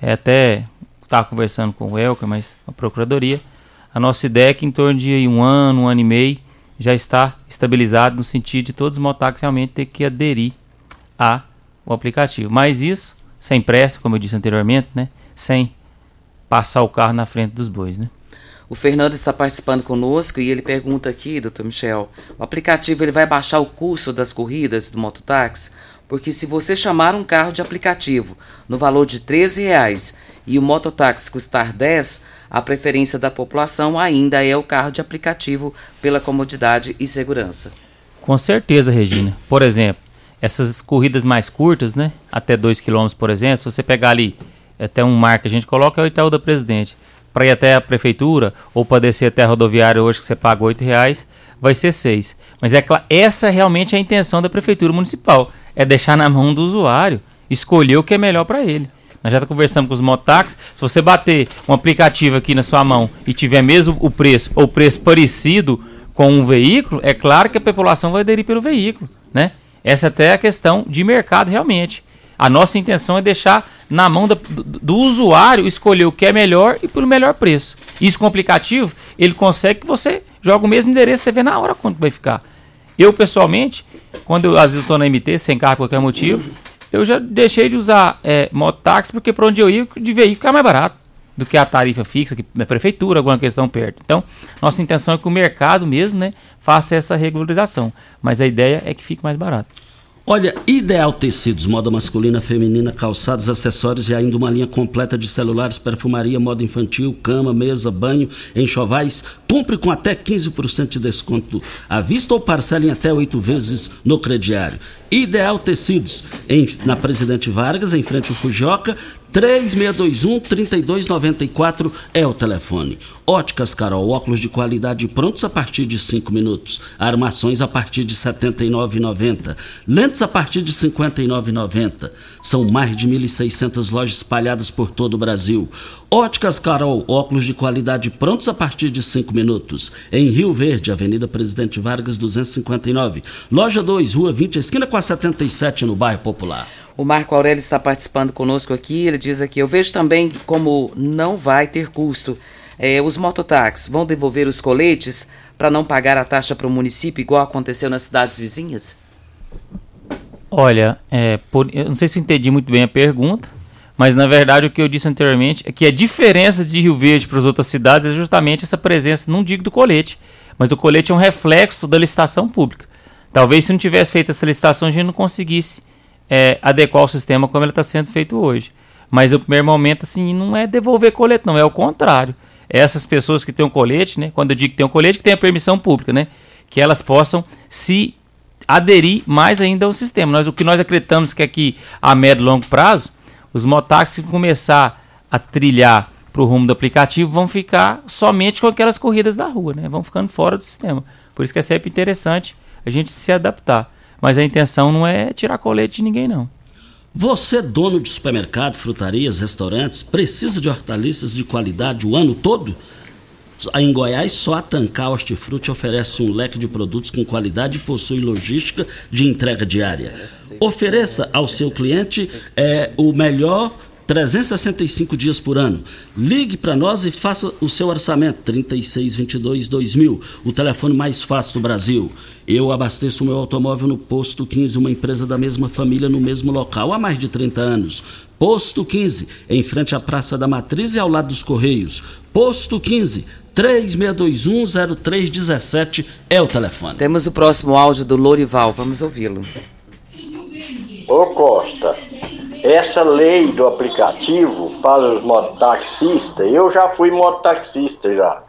É 0.00 0.12
até 0.12 0.64
estava 1.02 1.26
conversando 1.26 1.72
com 1.72 1.92
o 1.92 1.98
Elker, 1.98 2.28
mas 2.28 2.54
a 2.66 2.72
procuradoria. 2.72 3.40
A 3.94 3.98
nossa 3.98 4.26
ideia 4.26 4.50
é 4.50 4.54
que 4.54 4.66
em 4.66 4.70
torno 4.70 4.98
de 4.98 5.26
um 5.26 5.42
ano, 5.42 5.82
um 5.82 5.88
ano 5.88 6.00
e 6.00 6.04
meio, 6.04 6.38
já 6.78 6.92
está 6.92 7.36
estabilizado 7.48 8.16
no 8.16 8.24
sentido 8.24 8.66
de 8.66 8.72
todos 8.72 8.98
os 8.98 9.02
mototáxis 9.02 9.40
realmente 9.40 9.72
ter 9.72 9.86
que 9.86 10.04
aderir 10.04 10.52
ao 11.16 11.40
aplicativo. 11.88 12.52
Mas 12.52 12.80
isso 12.80 13.16
sem 13.40 13.62
pressa, 13.62 13.98
como 13.98 14.16
eu 14.16 14.18
disse 14.18 14.36
anteriormente, 14.36 14.88
né? 14.94 15.08
Sem 15.34 15.72
passar 16.48 16.82
o 16.82 16.88
carro 16.88 17.12
na 17.12 17.24
frente 17.24 17.52
dos 17.52 17.68
bois, 17.68 17.96
né? 17.96 18.10
O 18.68 18.74
Fernando 18.74 19.14
está 19.14 19.32
participando 19.32 19.84
conosco 19.84 20.40
e 20.40 20.50
ele 20.50 20.60
pergunta 20.60 21.08
aqui, 21.08 21.40
doutor 21.40 21.64
Michel, 21.64 22.10
o 22.36 22.42
aplicativo 22.42 23.04
ele 23.04 23.12
vai 23.12 23.24
baixar 23.24 23.60
o 23.60 23.66
custo 23.66 24.12
das 24.12 24.32
corridas 24.32 24.90
do 24.90 24.98
mototáxi? 24.98 25.70
Porque 26.08 26.32
se 26.32 26.46
você 26.46 26.74
chamar 26.74 27.14
um 27.14 27.22
carro 27.22 27.52
de 27.52 27.62
aplicativo 27.62 28.36
no 28.68 28.76
valor 28.76 29.06
de 29.06 29.20
13 29.20 29.62
reais 29.62 30.16
e 30.46 30.58
o 30.58 30.62
mototáxi 30.62 31.30
custar 31.30 31.72
10, 31.72 32.24
a 32.50 32.60
preferência 32.60 33.18
da 33.18 33.30
população 33.30 33.98
ainda 33.98 34.44
é 34.44 34.56
o 34.56 34.62
carro 34.62 34.90
de 34.90 35.00
aplicativo 35.00 35.72
pela 36.02 36.20
comodidade 36.20 36.96
e 36.98 37.06
segurança. 37.06 37.72
Com 38.20 38.36
certeza, 38.36 38.90
Regina. 38.90 39.36
Por 39.48 39.62
exemplo, 39.62 40.02
essas 40.40 40.80
corridas 40.80 41.24
mais 41.24 41.48
curtas, 41.48 41.94
né? 41.94 42.12
Até 42.30 42.56
2 42.56 42.80
km, 42.80 43.06
por 43.16 43.30
exemplo, 43.30 43.58
se 43.58 43.64
você 43.64 43.82
pegar 43.82 44.10
ali 44.10 44.36
até 44.78 45.04
um 45.04 45.14
mar 45.14 45.38
que 45.38 45.48
a 45.48 45.50
gente 45.50 45.66
coloca 45.66 46.00
é 46.00 46.04
o 46.04 46.06
Itaú 46.06 46.30
da 46.30 46.38
Presidente. 46.38 46.96
Para 47.36 47.44
ir 47.44 47.50
até 47.50 47.74
a 47.74 47.82
prefeitura 47.82 48.54
ou 48.72 48.82
para 48.82 48.98
descer 48.98 49.26
até 49.26 49.42
a 49.42 49.46
rodoviária 49.46 50.02
hoje 50.02 50.20
que 50.20 50.24
você 50.24 50.34
paga 50.34 50.66
R$ 50.66 50.74
reais, 50.80 51.26
vai 51.60 51.74
ser 51.74 51.92
6. 51.92 52.34
Mas 52.62 52.72
é 52.72 52.82
essa 53.10 53.50
realmente 53.50 53.94
é 53.94 53.98
a 53.98 54.00
intenção 54.00 54.40
da 54.40 54.48
prefeitura 54.48 54.90
municipal, 54.90 55.52
é 55.74 55.84
deixar 55.84 56.16
na 56.16 56.30
mão 56.30 56.54
do 56.54 56.62
usuário 56.62 57.20
escolher 57.50 57.98
o 57.98 58.02
que 58.02 58.14
é 58.14 58.18
melhor 58.18 58.46
para 58.46 58.62
ele. 58.62 58.88
Nós 59.22 59.34
já 59.34 59.44
conversamos 59.44 59.86
com 59.86 59.94
os 59.94 60.00
mototáxis, 60.00 60.56
se 60.74 60.80
você 60.80 61.02
bater 61.02 61.46
um 61.68 61.74
aplicativo 61.74 62.36
aqui 62.36 62.54
na 62.54 62.62
sua 62.62 62.82
mão 62.82 63.10
e 63.26 63.34
tiver 63.34 63.60
mesmo 63.60 63.98
o 64.00 64.10
preço 64.10 64.50
ou 64.54 64.66
preço 64.66 65.00
parecido 65.00 65.78
com 66.14 66.32
um 66.32 66.46
veículo, 66.46 67.02
é 67.04 67.12
claro 67.12 67.50
que 67.50 67.58
a 67.58 67.60
população 67.60 68.12
vai 68.12 68.22
aderir 68.22 68.46
pelo 68.46 68.62
veículo, 68.62 69.10
né? 69.34 69.52
Essa 69.84 70.06
até 70.06 70.28
é 70.28 70.32
a 70.32 70.38
questão 70.38 70.86
de 70.88 71.04
mercado 71.04 71.50
realmente. 71.50 72.02
A 72.38 72.48
nossa 72.48 72.78
intenção 72.78 73.18
é 73.18 73.20
deixar 73.20 73.68
na 73.88 74.08
mão 74.08 74.26
do, 74.26 74.34
do, 74.34 74.96
usuário 74.96 75.66
escolher 75.66 76.06
o 76.06 76.12
que 76.12 76.26
é 76.26 76.32
melhor 76.32 76.76
e 76.82 76.88
pelo 76.88 77.06
melhor 77.06 77.34
preço. 77.34 77.76
Isso 78.00 78.18
com 78.18 78.24
o 78.24 78.28
aplicativo, 78.28 78.92
ele 79.18 79.34
consegue 79.34 79.80
que 79.80 79.86
você 79.86 80.22
joga 80.42 80.64
o 80.64 80.68
mesmo 80.68 80.90
endereço, 80.90 81.22
você 81.22 81.32
vê 81.32 81.42
na 81.42 81.58
hora 81.58 81.74
quanto 81.74 81.98
vai 81.98 82.10
ficar. 82.10 82.42
Eu, 82.98 83.12
pessoalmente, 83.12 83.84
quando 84.24 84.46
eu, 84.46 84.56
às 84.56 84.72
vezes 84.72 84.80
estou 84.80 84.98
na 84.98 85.08
MT, 85.08 85.38
sem 85.38 85.58
carro 85.58 85.76
por 85.76 85.82
qualquer 85.84 86.00
motivo, 86.00 86.50
eu 86.92 87.04
já 87.04 87.18
deixei 87.18 87.68
de 87.68 87.76
usar 87.76 88.18
é, 88.24 88.48
mototáxi, 88.52 89.12
porque 89.12 89.32
para 89.32 89.46
onde 89.46 89.60
eu 89.60 89.68
ia, 89.68 89.86
de 89.96 90.12
veículo 90.12 90.36
ficar 90.36 90.52
mais 90.52 90.64
barato 90.64 90.96
do 91.36 91.44
que 91.44 91.56
a 91.56 91.66
tarifa 91.66 92.04
fixa, 92.04 92.34
que 92.34 92.44
é 92.58 92.64
prefeitura, 92.64 93.20
alguma 93.20 93.38
questão 93.38 93.68
perto. 93.68 94.00
Então, 94.02 94.24
nossa 94.62 94.80
intenção 94.80 95.14
é 95.14 95.18
que 95.18 95.28
o 95.28 95.30
mercado 95.30 95.86
mesmo 95.86 96.18
né, 96.18 96.32
faça 96.60 96.96
essa 96.96 97.14
regularização. 97.14 97.92
Mas 98.22 98.40
a 98.40 98.46
ideia 98.46 98.82
é 98.86 98.94
que 98.94 99.04
fique 99.04 99.22
mais 99.22 99.36
barato. 99.36 99.68
Olha, 100.28 100.56
Ideal 100.66 101.12
Tecidos, 101.12 101.66
moda 101.66 101.88
masculina, 101.88 102.40
feminina, 102.40 102.90
calçados, 102.90 103.48
acessórios 103.48 104.08
e 104.08 104.14
ainda 104.14 104.36
uma 104.36 104.50
linha 104.50 104.66
completa 104.66 105.16
de 105.16 105.28
celulares, 105.28 105.78
perfumaria, 105.78 106.40
moda 106.40 106.64
infantil, 106.64 107.16
cama, 107.22 107.54
mesa, 107.54 107.92
banho, 107.92 108.28
enxovais. 108.56 109.22
Compre 109.48 109.78
com 109.78 109.88
até 109.88 110.16
15% 110.16 110.88
de 110.88 110.98
desconto 110.98 111.62
à 111.88 112.00
vista 112.00 112.34
ou 112.34 112.40
parcele 112.40 112.88
em 112.88 112.90
até 112.90 113.12
oito 113.12 113.38
vezes 113.38 113.88
no 114.04 114.18
crediário. 114.18 114.80
Ideal 115.12 115.60
Tecidos, 115.60 116.24
em, 116.48 116.68
na 116.84 116.96
Presidente 116.96 117.48
Vargas, 117.48 117.94
em 117.94 118.02
frente 118.02 118.28
ao 118.28 118.34
Fujioka, 119.32 119.32
3621-3294 119.32 121.92
é 122.14 122.26
o 122.26 122.32
telefone. 122.32 122.98
Óticas 123.26 123.74
Carol, 123.74 124.08
óculos 124.08 124.40
de 124.40 124.48
qualidade 124.48 125.06
prontos 125.08 125.44
a 125.44 125.50
partir 125.50 125.84
de 125.84 125.98
5 125.98 126.32
minutos. 126.32 126.80
Armações 126.98 127.60
a 127.60 127.68
partir 127.68 128.04
de 128.04 128.14
R$ 128.14 128.32
79,90. 128.32 129.54
Lentes 129.86 130.22
a 130.22 130.28
partir 130.28 130.62
de 130.62 130.72
R$ 130.72 130.78
59,90. 130.90 132.10
São 132.42 132.64
mais 132.70 132.96
de 132.96 133.06
1.600 133.08 133.92
lojas 133.92 134.16
espalhadas 134.16 134.70
por 134.70 134.90
todo 134.90 135.12
o 135.14 135.18
Brasil. 135.18 135.68
Óticas 136.10 136.58
Carol, 136.58 137.04
óculos 137.08 137.44
de 137.44 137.52
qualidade 137.52 138.08
prontos 138.10 138.48
a 138.48 138.54
partir 138.54 138.90
de 138.90 139.02
5 139.02 139.34
minutos. 139.34 139.92
Em 140.12 140.30
Rio 140.30 140.54
Verde, 140.54 140.92
Avenida 140.92 141.26
Presidente 141.26 141.80
Vargas 141.80 142.16
259. 142.16 143.24
Loja 143.50 143.82
2, 143.82 144.14
Rua 144.14 144.32
20, 144.32 144.60
esquina 144.60 144.86
com 144.86 144.96
a 144.96 145.02
77, 145.02 145.84
no 145.84 145.96
bairro 145.96 146.20
Popular. 146.20 146.85
O 146.96 147.04
Marco 147.04 147.34
Aurélio 147.34 147.58
está 147.58 147.78
participando 147.78 148.32
conosco 148.32 148.72
aqui. 148.72 149.06
Ele 149.06 149.18
diz 149.18 149.40
aqui: 149.40 149.60
Eu 149.60 149.66
vejo 149.66 149.92
também 149.92 150.32
como 150.46 150.90
não 150.96 151.36
vai 151.36 151.66
ter 151.66 151.88
custo. 151.88 152.38
É, 152.78 153.00
os 153.00 153.16
mototáxis 153.16 153.88
vão 153.88 154.06
devolver 154.06 154.46
os 154.46 154.60
coletes 154.60 155.28
para 155.56 155.70
não 155.70 155.84
pagar 155.84 156.16
a 156.18 156.24
taxa 156.24 156.54
para 156.54 156.66
o 156.66 156.70
município, 156.70 157.22
igual 157.22 157.42
aconteceu 157.42 157.88
nas 157.88 158.02
cidades 158.02 158.38
vizinhas? 158.38 158.98
Olha, 160.50 160.98
é, 161.10 161.38
por, 161.50 161.68
eu 161.74 161.86
não 161.86 161.94
sei 161.94 162.08
se 162.08 162.18
entendi 162.18 162.50
muito 162.50 162.70
bem 162.70 162.82
a 162.82 162.88
pergunta, 162.88 163.48
mas 163.96 164.14
na 164.14 164.26
verdade 164.26 164.66
o 164.66 164.70
que 164.70 164.80
eu 164.80 164.88
disse 164.88 165.08
anteriormente 165.08 165.64
é 165.66 165.72
que 165.72 165.86
a 165.86 165.90
diferença 165.90 166.64
de 166.64 166.80
Rio 166.80 166.96
Verde 166.96 167.26
para 167.26 167.38
as 167.38 167.44
outras 167.44 167.66
cidades 167.66 168.10
é 168.10 168.14
justamente 168.14 168.64
essa 168.64 168.76
presença, 168.76 169.30
não 169.30 169.42
digo 169.42 169.62
do 169.62 169.70
colete, 169.70 170.18
mas 170.58 170.70
o 170.70 170.76
colete 170.76 171.10
é 171.10 171.14
um 171.14 171.18
reflexo 171.18 171.86
da 171.86 171.98
licitação 171.98 172.48
pública. 172.48 172.86
Talvez 173.32 173.64
se 173.64 173.72
não 173.72 173.78
tivesse 173.78 174.12
feito 174.12 174.30
essa 174.30 174.46
licitação 174.46 174.88
a 174.88 174.90
gente 174.90 175.06
não 175.06 175.12
conseguisse 175.12 175.82
é, 176.28 176.58
adequar 176.62 177.04
o 177.04 177.08
sistema 177.08 177.48
como 177.48 177.64
ele 177.64 177.70
está 177.70 177.82
sendo 177.82 178.08
feito 178.08 178.36
hoje. 178.36 178.72
Mas 179.10 179.32
o 179.32 179.40
primeiro 179.40 179.64
momento, 179.64 180.02
assim, 180.02 180.34
não 180.34 180.56
é 180.56 180.66
devolver 180.66 181.12
colete, 181.12 181.46
não, 181.46 181.56
é 181.56 181.64
o 181.64 181.70
contrário. 181.70 182.34
Essas 182.68 183.06
pessoas 183.06 183.44
que 183.44 183.52
têm 183.52 183.64
um 183.64 183.70
colete, 183.70 184.18
né? 184.18 184.32
Quando 184.34 184.50
eu 184.50 184.56
digo 184.56 184.72
que 184.72 184.76
tem 184.76 184.86
um 184.86 184.88
colete, 184.88 185.18
que 185.18 185.24
tem 185.24 185.32
a 185.32 185.36
permissão 185.36 185.78
pública, 185.78 186.12
né? 186.12 186.26
Que 186.68 186.80
elas 186.80 187.00
possam 187.00 187.44
se 187.68 188.14
aderir 188.66 189.22
mais 189.26 189.60
ainda 189.60 189.86
ao 189.86 189.92
sistema. 189.92 190.32
Nós, 190.32 190.46
o 190.48 190.52
que 190.52 190.64
nós 190.64 190.80
acreditamos 190.80 191.32
que 191.32 191.42
aqui 191.42 191.76
a 192.02 192.14
médio 192.14 192.42
e 192.42 192.44
longo 192.44 192.66
prazo, 192.66 193.12
os 193.52 193.64
motáxis 193.64 194.24
que 194.24 194.30
começar 194.30 195.02
a 195.30 195.38
trilhar 195.38 196.12
para 196.32 196.42
o 196.42 196.44
rumo 196.44 196.66
do 196.66 196.72
aplicativo 196.72 197.30
vão 197.30 197.46
ficar 197.46 198.02
somente 198.06 198.60
com 198.60 198.66
aquelas 198.66 198.98
corridas 198.98 199.36
da 199.36 199.46
rua, 199.46 199.72
né? 199.74 199.88
Vão 199.88 200.02
ficando 200.02 200.28
fora 200.28 200.58
do 200.58 200.62
sistema. 200.62 201.04
Por 201.34 201.44
isso 201.44 201.52
que 201.52 201.58
é 201.58 201.62
sempre 201.62 201.88
interessante 201.88 202.56
a 202.84 202.90
gente 202.90 203.10
se 203.10 203.32
adaptar. 203.32 203.90
Mas 204.20 204.38
a 204.38 204.44
intenção 204.44 204.90
não 204.90 205.06
é 205.06 205.32
tirar 205.32 205.58
colete 205.58 205.96
de 205.96 206.04
ninguém, 206.04 206.26
não. 206.26 206.48
Você, 207.14 207.62
dono 207.62 207.98
de 207.98 208.10
supermercado, 208.10 208.76
frutarias, 208.76 209.40
restaurantes, 209.40 210.02
precisa 210.02 210.60
de 210.60 210.68
hortaliças 210.68 211.34
de 211.34 211.44
qualidade 211.44 212.06
o 212.06 212.14
ano 212.14 212.34
todo? 212.34 212.76
Em 213.74 213.90
Goiás, 213.90 214.32
só 214.32 214.54
a 214.54 214.62
Tancar 214.62 215.10
Hortifruti 215.10 215.70
oferece 215.70 216.22
um 216.22 216.30
leque 216.30 216.58
de 216.58 216.68
produtos 216.68 217.10
com 217.10 217.24
qualidade 217.24 217.78
e 217.78 217.80
possui 217.80 218.20
logística 218.20 218.86
de 219.10 219.26
entrega 219.26 219.64
diária. 219.64 220.12
Ofereça 220.60 221.30
ao 221.32 221.48
seu 221.48 221.70
cliente 221.70 222.30
é, 222.54 222.90
o 222.98 223.14
melhor 223.14 223.74
365 224.06 225.16
dias 225.16 225.40
por 225.40 225.58
ano. 225.58 225.82
Ligue 226.16 226.56
para 226.56 226.76
nós 226.76 227.04
e 227.04 227.10
faça 227.10 227.52
o 227.60 227.68
seu 227.68 227.88
orçamento 227.88 228.38
3622 228.44 229.68
2000, 229.68 230.20
o 230.44 230.52
telefone 230.52 230.94
mais 230.94 231.22
fácil 231.22 231.54
do 231.54 231.60
Brasil. 231.60 232.12
Eu 232.46 232.70
abasteço 232.70 233.24
o 233.24 233.26
meu 233.26 233.38
automóvel 233.38 233.88
no 233.88 233.98
Posto 233.98 234.46
15, 234.46 234.78
uma 234.78 234.88
empresa 234.88 235.26
da 235.26 235.36
mesma 235.36 235.68
família 235.68 236.08
no 236.08 236.20
mesmo 236.20 236.52
local 236.52 236.92
há 236.92 236.98
mais 236.98 237.18
de 237.18 237.28
30 237.28 237.60
anos. 237.60 238.00
Posto 238.38 238.84
15, 238.84 239.26
em 239.50 239.64
frente 239.64 239.96
à 239.96 240.00
Praça 240.00 240.38
da 240.38 240.46
Matriz 240.46 240.94
e 240.94 241.00
ao 241.00 241.08
lado 241.08 241.26
dos 241.26 241.42
Correios. 241.42 242.20
Posto 242.32 242.78
15, 242.78 243.26
36210317 243.52 246.06
é 246.30 246.40
o 246.40 246.46
telefone. 246.46 246.94
Temos 246.94 247.26
o 247.26 247.32
próximo 247.32 247.76
áudio 247.76 248.04
do 248.04 248.14
Lorival, 248.14 248.72
vamos 248.72 249.02
ouvi-lo. 249.02 249.42
Ô 251.08 251.26
Costa, 251.26 251.96
essa 252.62 253.02
lei 253.02 253.50
do 253.50 253.66
aplicativo 253.66 254.70
para 254.80 255.16
os 255.16 255.24
mototaxistas, 255.24 256.46
eu 256.52 256.70
já 256.70 256.88
fui 256.90 257.10
mototaxista 257.10 258.14
já. 258.14 258.45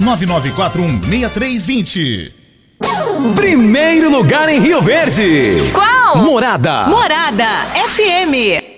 99416320. 0.00 2.32
Primeiro 3.34 4.10
lugar 4.10 4.48
em 4.48 4.60
Rio 4.60 4.80
Verde. 4.82 5.70
Qual? 5.72 6.18
Morada. 6.18 6.86
Morada 6.88 7.46
FM. 7.88 8.65